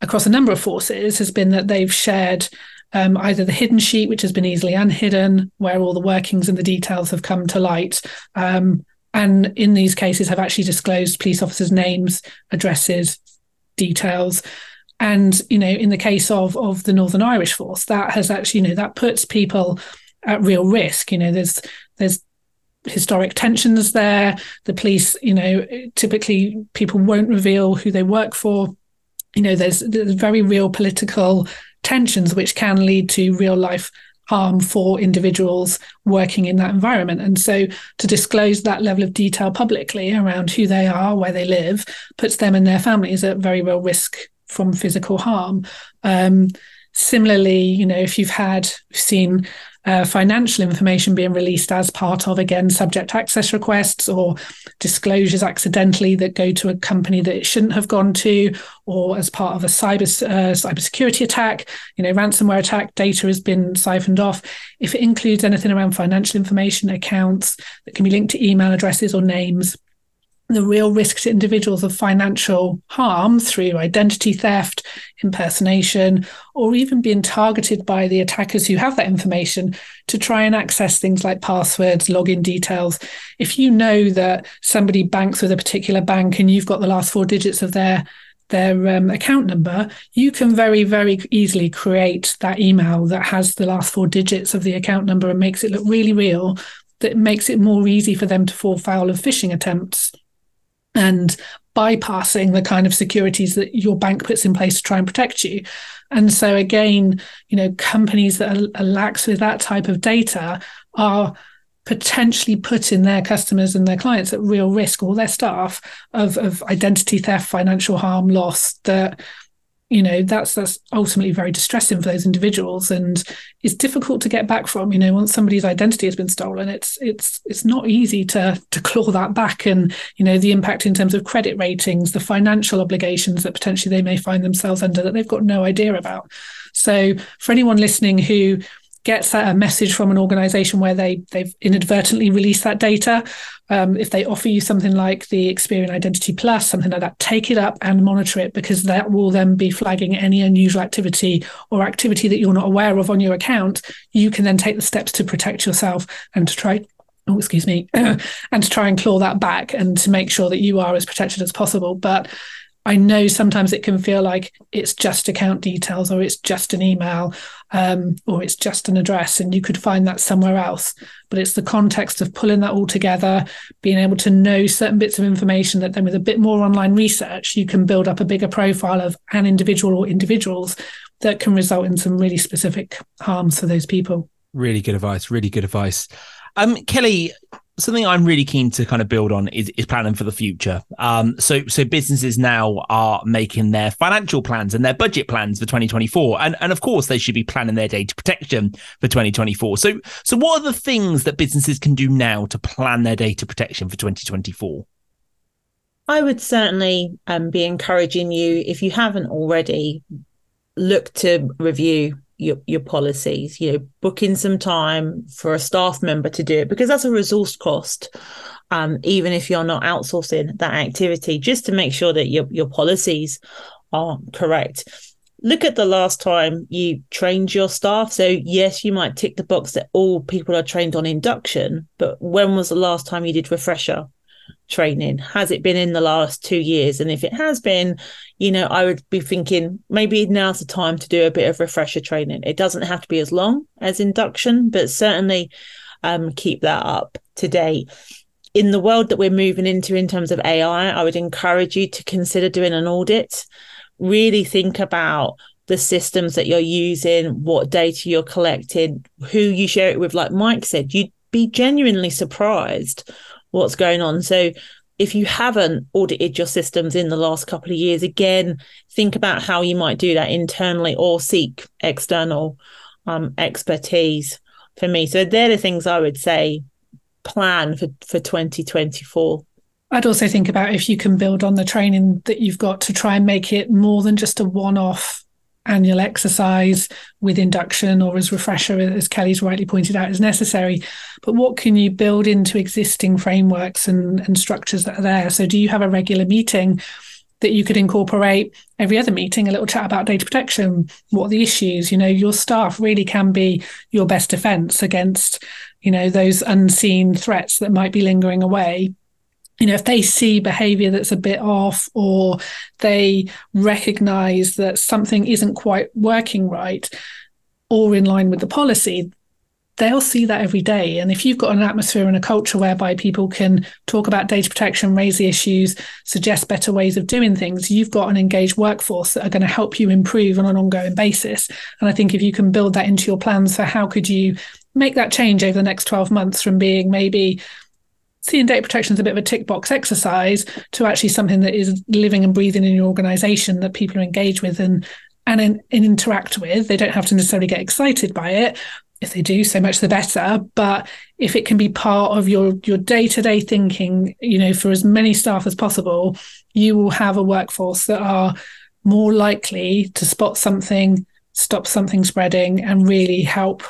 across 0.00 0.26
a 0.26 0.30
number 0.30 0.52
of 0.52 0.60
forces 0.60 1.18
has 1.18 1.30
been 1.30 1.50
that 1.50 1.68
they've 1.68 1.92
shared 1.92 2.48
um, 2.92 3.16
either 3.16 3.44
the 3.44 3.52
hidden 3.52 3.78
sheet, 3.80 4.08
which 4.08 4.22
has 4.22 4.32
been 4.32 4.44
easily 4.44 4.74
unhidden, 4.74 5.50
where 5.58 5.80
all 5.80 5.94
the 5.94 6.00
workings 6.00 6.48
and 6.48 6.56
the 6.56 6.62
details 6.62 7.10
have 7.10 7.22
come 7.22 7.46
to 7.48 7.58
light. 7.58 8.00
Um, 8.36 8.84
and 9.12 9.52
in 9.56 9.74
these 9.74 9.94
cases, 9.94 10.28
have 10.28 10.38
actually 10.38 10.64
disclosed 10.64 11.20
police 11.20 11.42
officers' 11.42 11.72
names, 11.72 12.22
addresses, 12.52 13.18
details. 13.76 14.42
And 15.00 15.40
you 15.50 15.58
know, 15.58 15.68
in 15.68 15.90
the 15.90 15.96
case 15.96 16.30
of 16.30 16.56
of 16.56 16.84
the 16.84 16.92
Northern 16.92 17.22
Irish 17.22 17.52
Force, 17.52 17.86
that 17.86 18.12
has 18.12 18.30
actually, 18.30 18.60
you 18.60 18.68
know, 18.68 18.74
that 18.74 18.96
puts 18.96 19.24
people 19.24 19.78
at 20.24 20.42
real 20.42 20.64
risk. 20.64 21.12
You 21.12 21.18
know, 21.18 21.32
there's 21.32 21.60
there's 21.96 22.20
historic 22.86 23.34
tensions 23.34 23.92
there. 23.92 24.36
The 24.64 24.74
police, 24.74 25.16
you 25.22 25.34
know, 25.34 25.66
typically 25.94 26.66
people 26.74 27.00
won't 27.00 27.28
reveal 27.28 27.74
who 27.74 27.90
they 27.90 28.02
work 28.02 28.34
for. 28.34 28.76
You 29.34 29.42
know, 29.42 29.56
there's, 29.56 29.80
there's 29.80 30.14
very 30.14 30.42
real 30.42 30.70
political 30.70 31.48
tensions 31.82 32.34
which 32.34 32.54
can 32.54 32.84
lead 32.84 33.08
to 33.10 33.36
real 33.36 33.56
life 33.56 33.90
harm 34.28 34.58
for 34.58 34.98
individuals 35.00 35.78
working 36.04 36.46
in 36.46 36.56
that 36.56 36.70
environment. 36.70 37.20
And 37.20 37.38
so 37.38 37.66
to 37.98 38.06
disclose 38.06 38.62
that 38.62 38.82
level 38.82 39.02
of 39.02 39.12
detail 39.12 39.50
publicly 39.50 40.14
around 40.14 40.50
who 40.50 40.66
they 40.66 40.86
are, 40.86 41.16
where 41.16 41.32
they 41.32 41.44
live, 41.44 41.84
puts 42.16 42.36
them 42.36 42.54
and 42.54 42.66
their 42.66 42.78
families 42.78 43.22
at 43.22 43.38
very 43.38 43.60
real 43.60 43.82
risk 43.82 44.16
from 44.46 44.72
physical 44.72 45.18
harm. 45.18 45.66
Um, 46.02 46.48
similarly, 46.92 47.60
you 47.60 47.86
know, 47.86 47.96
if 47.96 48.18
you've 48.18 48.30
had 48.30 48.70
seen 48.92 49.46
uh, 49.86 50.04
financial 50.04 50.64
information 50.64 51.14
being 51.14 51.32
released 51.32 51.70
as 51.70 51.90
part 51.90 52.26
of 52.26 52.38
again 52.38 52.70
subject 52.70 53.14
access 53.14 53.52
requests 53.52 54.08
or 54.08 54.34
disclosures 54.80 55.42
accidentally 55.42 56.14
that 56.14 56.34
go 56.34 56.52
to 56.52 56.70
a 56.70 56.76
company 56.76 57.20
that 57.20 57.36
it 57.36 57.44
shouldn't 57.44 57.74
have 57.74 57.86
gone 57.86 58.14
to 58.14 58.54
or 58.86 59.18
as 59.18 59.28
part 59.28 59.54
of 59.54 59.62
a 59.62 59.66
cyber 59.66 60.02
uh, 60.22 60.52
cybersecurity 60.52 61.20
attack 61.22 61.68
you 61.96 62.04
know 62.04 62.12
ransomware 62.12 62.58
attack 62.58 62.94
data 62.94 63.26
has 63.26 63.40
been 63.40 63.74
siphoned 63.74 64.20
off 64.20 64.40
if 64.80 64.94
it 64.94 65.02
includes 65.02 65.44
anything 65.44 65.70
around 65.70 65.92
financial 65.92 66.38
information 66.38 66.88
accounts 66.88 67.56
that 67.84 67.94
can 67.94 68.04
be 68.04 68.10
linked 68.10 68.30
to 68.30 68.42
email 68.42 68.72
addresses 68.72 69.14
or 69.14 69.20
names 69.20 69.76
the 70.48 70.62
real 70.62 70.92
risk 70.92 71.20
to 71.20 71.30
individuals 71.30 71.82
of 71.82 71.96
financial 71.96 72.80
harm 72.88 73.40
through 73.40 73.78
identity 73.78 74.32
theft, 74.32 74.86
impersonation, 75.22 76.26
or 76.54 76.74
even 76.74 77.00
being 77.00 77.22
targeted 77.22 77.86
by 77.86 78.06
the 78.08 78.20
attackers 78.20 78.66
who 78.66 78.76
have 78.76 78.96
that 78.96 79.06
information 79.06 79.74
to 80.06 80.18
try 80.18 80.42
and 80.42 80.54
access 80.54 80.98
things 80.98 81.24
like 81.24 81.40
passwords, 81.40 82.08
login 82.08 82.42
details. 82.42 82.98
If 83.38 83.58
you 83.58 83.70
know 83.70 84.10
that 84.10 84.46
somebody 84.60 85.02
banks 85.02 85.40
with 85.40 85.50
a 85.50 85.56
particular 85.56 86.02
bank 86.02 86.38
and 86.38 86.50
you've 86.50 86.66
got 86.66 86.80
the 86.80 86.86
last 86.86 87.12
four 87.12 87.24
digits 87.24 87.62
of 87.62 87.72
their 87.72 88.04
their 88.50 88.98
um, 88.98 89.08
account 89.08 89.46
number, 89.46 89.88
you 90.12 90.30
can 90.30 90.54
very, 90.54 90.84
very 90.84 91.18
easily 91.30 91.70
create 91.70 92.36
that 92.40 92.60
email 92.60 93.06
that 93.06 93.24
has 93.24 93.54
the 93.54 93.64
last 93.64 93.92
four 93.92 94.06
digits 94.06 94.52
of 94.52 94.62
the 94.62 94.74
account 94.74 95.06
number 95.06 95.30
and 95.30 95.38
makes 95.38 95.64
it 95.64 95.70
look 95.70 95.82
really 95.86 96.12
real. 96.12 96.58
That 97.00 97.16
makes 97.16 97.48
it 97.48 97.58
more 97.58 97.88
easy 97.88 98.14
for 98.14 98.26
them 98.26 98.44
to 98.44 98.54
fall 98.54 98.78
foul 98.78 99.08
of 99.08 99.16
phishing 99.16 99.52
attempts 99.52 100.12
and 100.94 101.36
bypassing 101.74 102.52
the 102.52 102.62
kind 102.62 102.86
of 102.86 102.94
securities 102.94 103.56
that 103.56 103.74
your 103.74 103.96
bank 103.96 104.24
puts 104.24 104.44
in 104.44 104.54
place 104.54 104.76
to 104.76 104.82
try 104.82 104.98
and 104.98 105.06
protect 105.06 105.42
you. 105.42 105.64
And 106.10 106.32
so 106.32 106.54
again, 106.54 107.20
you 107.48 107.56
know, 107.56 107.72
companies 107.72 108.38
that 108.38 108.56
are, 108.56 108.68
are 108.76 108.84
lax 108.84 109.26
with 109.26 109.40
that 109.40 109.60
type 109.60 109.88
of 109.88 110.00
data 110.00 110.60
are 110.94 111.34
potentially 111.84 112.56
putting 112.56 113.02
their 113.02 113.20
customers 113.20 113.74
and 113.74 113.86
their 113.86 113.96
clients 113.96 114.32
at 114.32 114.40
real 114.40 114.70
risk, 114.70 115.02
or 115.02 115.14
their 115.14 115.28
staff 115.28 115.80
of, 116.12 116.38
of 116.38 116.62
identity 116.64 117.18
theft, 117.18 117.48
financial 117.48 117.98
harm, 117.98 118.28
loss 118.28 118.74
that 118.84 119.20
you 119.90 120.02
know 120.02 120.22
that's 120.22 120.54
that's 120.54 120.78
ultimately 120.92 121.32
very 121.32 121.52
distressing 121.52 122.00
for 122.00 122.08
those 122.08 122.24
individuals 122.26 122.90
and 122.90 123.22
it's 123.62 123.74
difficult 123.74 124.20
to 124.22 124.28
get 124.28 124.46
back 124.46 124.66
from 124.66 124.92
you 124.92 124.98
know 124.98 125.12
once 125.12 125.32
somebody's 125.32 125.64
identity 125.64 126.06
has 126.06 126.16
been 126.16 126.28
stolen 126.28 126.68
it's 126.68 126.98
it's 127.00 127.40
it's 127.44 127.64
not 127.64 127.88
easy 127.88 128.24
to 128.24 128.60
to 128.70 128.80
claw 128.80 129.10
that 129.10 129.34
back. 129.34 129.66
And 129.66 129.94
you 130.16 130.24
know 130.24 130.38
the 130.38 130.52
impact 130.52 130.86
in 130.86 130.94
terms 130.94 131.14
of 131.14 131.24
credit 131.24 131.56
ratings 131.58 132.12
the 132.12 132.20
financial 132.20 132.80
obligations 132.80 133.42
that 133.42 133.54
potentially 133.54 133.94
they 133.94 134.02
may 134.02 134.16
find 134.16 134.44
themselves 134.44 134.82
under 134.82 135.02
that 135.02 135.14
they've 135.14 135.26
got 135.26 135.44
no 135.44 135.64
idea 135.64 135.94
about. 135.94 136.30
So 136.72 137.14
for 137.38 137.52
anyone 137.52 137.76
listening 137.76 138.18
who 138.18 138.58
gets 139.04 139.34
a 139.34 139.54
message 139.54 139.94
from 139.94 140.10
an 140.10 140.18
organization 140.18 140.80
where 140.80 140.94
they 140.94 141.22
they've 141.30 141.54
inadvertently 141.60 142.30
released 142.30 142.64
that 142.64 142.80
data. 142.80 143.22
Um, 143.70 143.96
if 143.96 144.10
they 144.10 144.24
offer 144.24 144.48
you 144.48 144.60
something 144.60 144.94
like 144.94 145.28
the 145.28 145.54
experian 145.54 145.90
identity 145.90 146.34
plus 146.34 146.68
something 146.68 146.90
like 146.90 147.00
that 147.00 147.18
take 147.18 147.50
it 147.50 147.56
up 147.56 147.78
and 147.80 148.04
monitor 148.04 148.40
it 148.40 148.52
because 148.52 148.82
that 148.82 149.10
will 149.10 149.30
then 149.30 149.56
be 149.56 149.70
flagging 149.70 150.14
any 150.14 150.42
unusual 150.42 150.82
activity 150.82 151.44
or 151.70 151.82
activity 151.82 152.28
that 152.28 152.38
you're 152.38 152.52
not 152.52 152.66
aware 152.66 152.98
of 152.98 153.08
on 153.08 153.20
your 153.20 153.32
account. 153.32 153.80
You 154.12 154.30
can 154.30 154.44
then 154.44 154.58
take 154.58 154.76
the 154.76 154.82
steps 154.82 155.12
to 155.12 155.24
protect 155.24 155.64
yourself 155.64 156.06
and 156.34 156.48
to 156.48 156.56
try 156.56 156.84
oh 157.26 157.38
excuse 157.38 157.66
me 157.66 157.88
and 157.94 158.20
to 158.62 158.70
try 158.70 158.88
and 158.88 158.98
claw 158.98 159.18
that 159.18 159.40
back 159.40 159.72
and 159.72 159.96
to 159.98 160.10
make 160.10 160.30
sure 160.30 160.50
that 160.50 160.60
you 160.60 160.80
are 160.80 160.94
as 160.94 161.06
protected 161.06 161.42
as 161.42 161.52
possible. 161.52 161.94
But 161.94 162.28
I 162.86 162.96
know 162.96 163.28
sometimes 163.28 163.72
it 163.72 163.82
can 163.82 163.96
feel 163.96 164.22
like 164.22 164.52
it's 164.70 164.92
just 164.92 165.28
account 165.28 165.62
details 165.62 166.12
or 166.12 166.20
it's 166.20 166.36
just 166.36 166.74
an 166.74 166.82
email 166.82 167.32
um, 167.70 168.16
or 168.26 168.42
it's 168.42 168.56
just 168.56 168.88
an 168.88 168.96
address, 168.96 169.40
and 169.40 169.54
you 169.54 169.60
could 169.60 169.78
find 169.78 170.06
that 170.06 170.20
somewhere 170.20 170.56
else. 170.56 170.94
But 171.30 171.38
it's 171.38 171.54
the 171.54 171.62
context 171.62 172.20
of 172.20 172.34
pulling 172.34 172.60
that 172.60 172.72
all 172.72 172.86
together, 172.86 173.46
being 173.80 173.98
able 173.98 174.16
to 174.18 174.30
know 174.30 174.66
certain 174.66 174.98
bits 174.98 175.18
of 175.18 175.24
information 175.24 175.80
that 175.80 175.94
then 175.94 176.04
with 176.04 176.14
a 176.14 176.20
bit 176.20 176.38
more 176.38 176.62
online 176.62 176.94
research, 176.94 177.56
you 177.56 177.66
can 177.66 177.86
build 177.86 178.06
up 178.06 178.20
a 178.20 178.24
bigger 178.24 178.48
profile 178.48 179.00
of 179.00 179.16
an 179.32 179.46
individual 179.46 179.96
or 179.96 180.06
individuals 180.06 180.76
that 181.20 181.40
can 181.40 181.54
result 181.54 181.86
in 181.86 181.96
some 181.96 182.18
really 182.18 182.36
specific 182.36 182.98
harms 183.20 183.58
for 183.58 183.66
those 183.66 183.86
people. 183.86 184.28
Really 184.52 184.82
good 184.82 184.94
advice. 184.94 185.30
Really 185.30 185.50
good 185.50 185.64
advice. 185.64 186.06
Um, 186.54 186.76
Kellie, 186.84 187.32
something 187.78 188.06
I'm 188.06 188.24
really 188.24 188.44
keen 188.44 188.70
to 188.72 188.84
kind 188.84 189.02
of 189.02 189.08
build 189.08 189.32
on 189.32 189.48
is, 189.48 189.70
is 189.76 189.86
planning 189.86 190.14
for 190.14 190.24
the 190.24 190.32
future. 190.32 190.82
Um, 190.98 191.38
so 191.38 191.66
so 191.66 191.84
businesses 191.84 192.38
now 192.38 192.84
are 192.88 193.22
making 193.24 193.72
their 193.72 193.90
financial 193.90 194.42
plans 194.42 194.74
and 194.74 194.84
their 194.84 194.94
budget 194.94 195.28
plans 195.28 195.58
for 195.58 195.66
2024, 195.66 196.40
and 196.40 196.56
and 196.60 196.72
of 196.72 196.80
course 196.80 197.06
they 197.06 197.18
should 197.18 197.34
be 197.34 197.44
planning 197.44 197.74
their 197.74 197.88
data 197.88 198.14
protection 198.14 198.72
for 199.00 199.08
2024. 199.08 199.78
So 199.78 200.00
so 200.24 200.36
what 200.36 200.60
are 200.60 200.64
the 200.64 200.78
things 200.78 201.24
that 201.24 201.36
businesses 201.36 201.78
can 201.78 201.94
do 201.94 202.08
now 202.08 202.46
to 202.46 202.58
plan 202.58 203.02
their 203.02 203.16
data 203.16 203.46
protection 203.46 203.88
for 203.88 203.96
2024? 203.96 204.86
I 206.06 206.22
would 206.22 206.40
certainly 206.40 207.18
um, 207.26 207.50
be 207.50 207.64
encouraging 207.64 208.30
you 208.30 208.62
if 208.66 208.82
you 208.82 208.90
haven't 208.90 209.26
already 209.26 210.02
look 210.76 211.12
to 211.14 211.48
review 211.58 212.18
your, 212.36 212.56
your 212.66 212.80
policies 212.80 213.60
you 213.60 213.72
know 213.72 213.86
booking 214.00 214.34
some 214.34 214.58
time 214.58 215.26
for 215.28 215.54
a 215.54 215.58
staff 215.58 216.02
member 216.02 216.28
to 216.28 216.42
do 216.42 216.58
it 216.58 216.68
because 216.68 216.88
that's 216.88 217.04
a 217.04 217.10
resource 217.10 217.56
cost. 217.56 218.16
Um, 218.70 218.98
even 219.04 219.32
if 219.32 219.50
you're 219.50 219.62
not 219.62 219.82
outsourcing 219.82 220.58
that 220.58 220.74
activity 220.74 221.38
just 221.38 221.66
to 221.66 221.72
make 221.72 221.92
sure 221.92 222.12
that 222.12 222.28
your, 222.28 222.46
your 222.50 222.68
policies 222.68 223.38
are 223.92 224.18
correct. 224.32 224.84
Look 225.42 225.62
at 225.64 225.76
the 225.76 225.84
last 225.84 226.20
time 226.20 226.66
you 226.70 227.02
trained 227.10 227.54
your 227.54 227.68
staff. 227.68 228.10
So, 228.12 228.26
yes, 228.26 228.82
you 228.82 228.92
might 228.92 229.16
tick 229.16 229.36
the 229.36 229.44
box 229.44 229.72
that 229.72 229.90
all 229.92 230.22
people 230.22 230.56
are 230.56 230.62
trained 230.62 230.96
on 230.96 231.04
induction, 231.04 231.86
but 231.98 232.16
when 232.20 232.56
was 232.56 232.70
the 232.70 232.76
last 232.76 233.06
time 233.06 233.26
you 233.26 233.32
did 233.32 233.50
refresher 233.50 234.06
training? 234.68 235.18
Has 235.18 235.50
it 235.50 235.62
been 235.62 235.76
in 235.76 235.92
the 235.92 236.00
last 236.00 236.44
two 236.44 236.58
years? 236.58 237.00
And 237.00 237.10
if 237.10 237.24
it 237.24 237.32
has 237.32 237.60
been, 237.60 237.98
you 238.38 238.50
know, 238.50 238.66
I 238.66 238.84
would 238.84 239.02
be 239.10 239.20
thinking 239.20 239.80
maybe 239.88 240.26
now's 240.26 240.60
the 240.60 240.66
time 240.66 240.98
to 240.98 241.08
do 241.08 241.26
a 241.26 241.30
bit 241.30 241.48
of 241.48 241.60
refresher 241.60 242.00
training. 242.00 242.42
It 242.44 242.56
doesn't 242.56 242.82
have 242.82 243.02
to 243.02 243.08
be 243.08 243.18
as 243.18 243.32
long 243.32 243.66
as 243.80 244.00
induction, 244.00 244.70
but 244.70 244.90
certainly 244.90 245.50
um, 246.02 246.32
keep 246.32 246.62
that 246.62 246.84
up 246.84 247.18
to 247.36 247.48
date 247.48 247.90
in 248.54 248.70
the 248.70 248.80
world 248.80 249.08
that 249.08 249.18
we're 249.18 249.30
moving 249.30 249.66
into 249.66 249.96
in 249.96 250.06
terms 250.06 250.30
of 250.30 250.40
AI, 250.44 250.88
I 250.88 251.02
would 251.02 251.16
encourage 251.16 251.76
you 251.76 251.88
to 251.90 252.04
consider 252.04 252.48
doing 252.48 252.72
an 252.72 252.86
audit. 252.86 253.46
Really 253.98 254.44
think 254.44 254.78
about 254.78 255.34
the 255.66 255.76
systems 255.76 256.36
that 256.36 256.46
you're 256.46 256.58
using, 256.60 257.42
what 257.42 257.68
data 257.68 258.08
you're 258.08 258.22
collecting, 258.22 259.04
who 259.30 259.40
you 259.40 259.66
share 259.66 259.90
it 259.90 259.98
with. 259.98 260.14
Like 260.14 260.30
Mike 260.30 260.64
said, 260.64 260.94
you'd 260.94 261.12
be 261.32 261.48
genuinely 261.48 262.10
surprised 262.10 263.10
what's 263.54 263.76
going 263.76 264.02
on. 264.02 264.20
So 264.20 264.50
if 264.98 265.14
you 265.14 265.26
haven't 265.26 265.86
audited 265.92 266.38
your 266.38 266.46
systems 266.46 266.94
in 266.94 267.08
the 267.08 267.16
last 267.16 267.46
couple 267.46 267.72
of 267.72 267.78
years, 267.78 268.02
again, 268.02 268.58
think 268.92 269.16
about 269.16 269.42
how 269.42 269.62
you 269.62 269.76
might 269.76 269.98
do 269.98 270.14
that 270.14 270.30
internally 270.30 270.94
or 270.96 271.20
seek 271.20 271.66
external 271.80 272.58
um, 273.06 273.34
expertise 273.38 274.40
for 274.78 274.88
me. 274.88 275.06
So 275.06 275.24
they're 275.24 275.48
the 275.48 275.56
things 275.56 275.86
I 275.86 276.00
would 276.00 276.16
say 276.16 276.62
plan 277.22 277.76
for, 277.76 277.88
for 278.06 278.20
2024. 278.20 279.44
I'd 279.90 280.06
also 280.06 280.28
think 280.28 280.48
about 280.48 280.74
if 280.74 280.88
you 280.88 280.96
can 280.96 281.16
build 281.16 281.44
on 281.44 281.54
the 281.54 281.64
training 281.64 282.22
that 282.24 282.40
you've 282.40 282.58
got 282.58 282.80
to 282.82 282.92
try 282.92 283.16
and 283.16 283.26
make 283.26 283.52
it 283.52 283.70
more 283.70 284.02
than 284.02 284.16
just 284.16 284.40
a 284.40 284.44
one 284.44 284.76
off 284.76 285.23
annual 285.66 286.00
exercise 286.00 286.88
with 287.20 287.38
induction 287.38 288.02
or 288.02 288.16
as 288.16 288.32
refresher, 288.32 288.78
as 288.78 289.08
Kellie's 289.08 289.42
rightly 289.42 289.66
pointed 289.66 289.96
out, 289.96 290.10
is 290.10 290.20
necessary. 290.20 290.82
But 291.22 291.34
what 291.34 291.56
can 291.56 291.76
you 291.76 291.90
build 291.90 292.26
into 292.26 292.58
existing 292.58 293.18
frameworks 293.18 293.88
and, 293.88 294.20
and 294.20 294.38
structures 294.38 294.84
that 294.84 294.98
are 294.98 295.02
there? 295.02 295.30
So, 295.30 295.46
do 295.46 295.58
you 295.58 295.68
have 295.68 295.82
a 295.82 295.88
regular 295.88 296.24
meeting 296.24 296.80
that 297.40 297.52
you 297.52 297.64
could 297.64 297.76
incorporate 297.76 298.54
every 298.78 298.98
other 298.98 299.12
meeting, 299.12 299.48
a 299.48 299.50
little 299.50 299.66
chat 299.66 299.84
about 299.84 300.06
data 300.06 300.24
protection? 300.24 300.88
What 301.10 301.26
are 301.26 301.30
the 301.30 301.42
issues? 301.42 301.90
You 301.90 301.98
know, 301.98 302.06
your 302.06 302.32
staff 302.32 302.80
really 302.80 303.04
can 303.04 303.32
be 303.32 303.62
your 303.90 304.06
best 304.06 304.30
defense 304.30 304.82
against 304.82 305.44
you 305.80 305.90
know 305.90 306.08
those 306.08 306.42
unseen 306.42 307.14
threats 307.14 307.58
that 307.58 307.70
might 307.70 307.92
be 307.92 308.00
lingering 308.00 308.42
away 308.42 308.94
you 309.60 309.66
know 309.66 309.74
if 309.74 309.84
they 309.84 310.02
see 310.02 310.40
behavior 310.40 310.90
that's 310.90 311.12
a 311.12 311.16
bit 311.16 311.40
off 311.40 311.88
or 311.94 312.38
they 312.80 313.26
recognize 313.52 314.56
that 314.56 314.78
something 314.78 315.26
isn't 315.26 315.54
quite 315.54 315.88
working 315.94 316.48
right 316.48 316.90
or 317.70 317.94
in 317.94 318.04
line 318.04 318.30
with 318.30 318.40
the 318.40 318.46
policy 318.46 319.10
they'll 319.76 320.00
see 320.00 320.24
that 320.26 320.40
every 320.40 320.62
day. 320.62 320.98
And 320.98 321.10
if 321.10 321.24
you've 321.24 321.38
got 321.38 321.54
an 321.54 321.62
atmosphere 321.62 322.06
and 322.06 322.16
a 322.16 322.20
culture 322.20 322.58
whereby 322.58 322.94
people 322.94 323.28
can 323.28 323.66
talk 323.86 324.06
about 324.06 324.28
data 324.28 324.48
protection 324.48 324.94
raise 324.94 325.18
the 325.18 325.26
issues 325.26 325.74
suggest 326.04 326.48
better 326.48 326.72
ways 326.72 326.96
of 326.96 327.06
doing 327.06 327.34
things 327.34 327.70
you've 327.70 327.90
got 327.90 328.08
an 328.08 328.16
engaged 328.16 328.56
workforce 328.56 329.14
that 329.14 329.26
are 329.26 329.30
going 329.30 329.40
to 329.40 329.48
help 329.48 329.80
you 329.80 329.90
improve 329.90 330.38
on 330.38 330.46
an 330.46 330.56
ongoing 330.56 330.94
basis. 330.94 331.48
And 331.80 331.88
i 331.88 331.92
think 331.92 332.14
if 332.14 332.22
you 332.22 332.32
can 332.32 332.52
build 332.52 332.74
that 332.74 332.86
into 332.86 333.06
your 333.06 333.18
plans 333.18 333.56
for 333.56 333.64
how 333.64 333.86
could 333.86 334.08
you 334.08 334.36
make 334.74 334.94
that 334.94 335.12
change 335.12 335.42
over 335.42 335.54
the 335.54 335.62
next 335.62 335.84
12 335.84 336.10
months 336.10 336.42
from 336.42 336.58
being 336.58 336.90
maybe 336.90 337.40
seeing 338.24 338.46
data 338.46 338.62
protection 338.62 338.94
as 338.94 339.00
a 339.00 339.02
bit 339.02 339.10
of 339.10 339.18
a 339.18 339.22
tick 339.22 339.46
box 339.46 339.70
exercise 339.70 340.46
to 340.72 340.86
actually 340.86 341.10
something 341.10 341.40
that 341.40 341.54
is 341.54 341.84
living 341.88 342.24
and 342.24 342.32
breathing 342.32 342.64
in 342.64 342.74
your 342.74 342.86
organization 342.86 343.60
that 343.60 343.74
people 343.74 343.98
are 343.98 344.02
engaged 344.02 344.40
with 344.40 344.58
and 344.60 344.86
and, 345.26 345.40
in, 345.40 345.62
and 345.70 345.84
interact 345.84 346.38
with. 346.38 346.68
They 346.68 346.76
don't 346.76 346.92
have 346.92 347.06
to 347.06 347.14
necessarily 347.14 347.46
get 347.46 347.60
excited 347.60 348.12
by 348.12 348.30
it. 348.30 348.58
If 349.00 349.12
they 349.12 349.22
do, 349.22 349.42
so 349.44 349.60
much 349.60 349.80
the 349.80 349.88
better. 349.88 350.40
But 350.54 350.88
if 351.18 351.36
it 351.36 351.46
can 351.46 351.56
be 351.56 351.68
part 351.68 352.16
of 352.16 352.28
your 352.28 352.54
your 352.64 352.78
day 352.78 353.08
to 353.08 353.22
day 353.22 353.40
thinking, 353.40 354.16
you 354.20 354.38
know, 354.38 354.54
for 354.54 354.70
as 354.70 354.84
many 354.84 355.12
staff 355.12 355.46
as 355.46 355.54
possible, 355.54 356.16
you 356.54 356.76
will 356.76 356.90
have 356.90 357.16
a 357.18 357.22
workforce 357.22 357.86
that 357.86 358.00
are 358.00 358.34
more 358.84 359.12
likely 359.12 359.90
to 359.94 360.06
spot 360.06 360.38
something, 360.38 361.06
stop 361.32 361.66
something 361.66 362.04
spreading, 362.04 362.62
and 362.62 362.88
really 362.88 363.22
help 363.22 363.62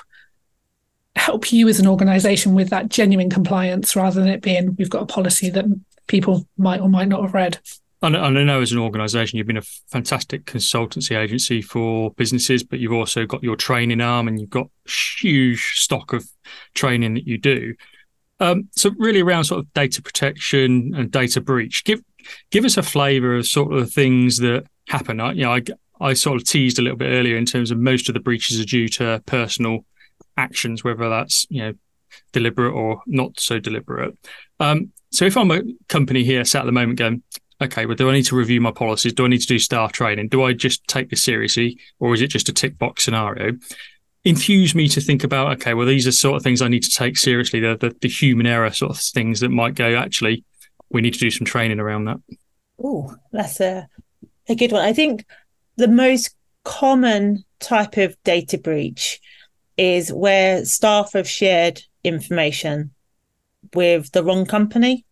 help 1.17 1.53
you 1.53 1.69
as 1.69 1.79
an 1.79 1.87
organization 1.87 2.55
with 2.55 2.71
that 2.71 2.89
genuine 2.89 3.31
compliance 3.31 3.95
rather 3.95 4.21
than 4.21 4.29
it 4.29 4.43
being 4.43 4.75
we've 4.77 4.91
got 4.91 5.03
a 5.03 5.07
policy 5.07 5.49
that 5.51 5.65
people 6.07 6.47
might 6.59 6.81
or 6.81 6.89
might 6.89 7.09
not 7.09 7.23
have 7.23 7.35
read. 7.35 7.59
And 8.03 8.19
I 8.19 8.29
know 8.29 8.61
as 8.61 8.71
an 8.71 8.79
organisation, 8.79 9.39
you've 9.39 9.47
been 9.47 9.57
a 9.57 9.63
fantastic 9.89 10.45
consultancy 10.45 11.17
agency 11.17 11.63
for 11.63 12.11
businesses, 12.13 12.63
but 12.63 12.79
you've 12.79 12.93
also 12.93 13.25
got 13.25 13.43
your 13.43 13.57
training 13.57 14.03
arm 14.03 14.29
and 14.29 14.39
you've 14.39 14.51
got 14.51 14.69
huge 14.87 15.77
stock 15.77 16.13
of 16.13 16.29
training 16.75 17.15
that 17.15 17.27
you 17.27 17.39
do. 17.39 17.75
Um, 18.41 18.69
so 18.73 18.91
really 18.99 19.21
around 19.21 19.45
sort 19.45 19.61
of 19.61 19.73
data 19.73 20.03
protection 20.03 20.93
and 20.95 21.11
data 21.11 21.41
breach, 21.41 21.85
give 21.85 22.03
give 22.51 22.67
us 22.67 22.77
a 22.77 22.83
flavour 22.83 23.37
of 23.37 23.47
sort 23.47 23.73
of 23.73 23.81
the 23.81 23.91
things 23.91 24.37
that 24.39 24.67
happen. 24.89 25.19
I, 25.19 25.33
you 25.33 25.45
know, 25.45 25.53
I, 25.53 25.63
I 25.99 26.13
sort 26.13 26.37
of 26.37 26.47
teased 26.47 26.79
a 26.79 26.83
little 26.83 26.99
bit 26.99 27.11
earlier 27.11 27.39
in 27.39 27.47
terms 27.47 27.71
of 27.71 27.79
most 27.79 28.11
of 28.11 28.15
the 28.15 28.21
breaches 28.21 28.61
are 28.61 28.67
due 28.67 28.89
to 28.89 29.23
personal 29.25 29.87
actions, 30.37 30.85
whether 30.85 31.09
that's 31.09 31.47
you 31.51 31.63
know 31.63 31.75
deliberate 32.33 32.73
or 32.73 33.03
not 33.07 33.39
so 33.41 33.59
deliberate. 33.59 34.17
Um, 34.61 34.93
so 35.11 35.25
if 35.25 35.37
I'm 35.37 35.51
a 35.51 35.63
company 35.89 36.25
here 36.25 36.45
sat 36.45 36.63
at 36.63 36.67
the 36.67 36.73
moment 36.73 36.99
going, 36.99 37.23
okay, 37.61 37.87
well, 37.87 37.97
do 37.97 38.11
I 38.11 38.13
need 38.13 38.27
to 38.27 38.37
review 38.37 38.61
my 38.61 38.73
policies? 38.73 39.13
Do 39.13 39.25
I 39.25 39.29
need 39.29 39.41
to 39.41 39.47
do 39.47 39.59
staff 39.59 39.93
training? 39.93 40.29
Do 40.29 40.43
I 40.43 40.53
just 40.53 40.87
take 40.89 41.11
this 41.11 41.23
seriously, 41.23 41.79
or 42.01 42.15
is 42.15 42.21
it 42.21 42.29
just 42.29 42.49
a 42.49 42.53
tick 42.53 42.79
box 42.79 43.05
scenario? 43.05 43.53
Infuse 44.25 44.75
me 44.75 44.89
to 44.89 45.01
think 45.01 45.23
about, 45.23 45.53
okay, 45.53 45.75
well, 45.75 45.87
these 45.87 46.07
are 46.07 46.13
sort 46.13 46.37
of 46.37 46.43
things 46.43 46.63
I 46.63 46.69
need 46.69 46.83
to 46.83 46.91
take 46.91 47.17
seriously. 47.17 47.61
The, 47.61 47.77
the, 47.77 47.95
the 48.01 48.09
human 48.09 48.47
error 48.47 48.71
sort 48.71 48.93
of 48.93 48.99
things 48.99 49.41
that 49.41 49.51
might 49.51 49.75
go, 49.75 49.95
actually, 49.97 50.45
we 50.91 51.01
need 51.01 51.15
to 51.15 51.21
do 51.21 51.31
some 51.31 51.45
training 51.45 51.79
around 51.79 52.07
that. 52.07 52.17
Oh, 52.83 53.15
that's 53.33 53.61
a, 53.61 53.87
a 54.49 54.55
good 54.55 54.73
one. 54.73 54.83
I 54.83 54.93
think 54.93 55.27
the 55.77 55.89
most 55.89 56.35
common 56.65 57.45
type 57.61 57.99
of 57.99 58.17
data 58.25 58.59
breach 58.59 59.21
is 59.77 60.13
where 60.13 60.65
staff 60.65 61.13
have 61.15 61.29
shared 61.29 61.83
information 62.03 62.93
with 63.75 64.13
the 64.13 64.23
wrong 64.23 64.47
company, 64.47 65.05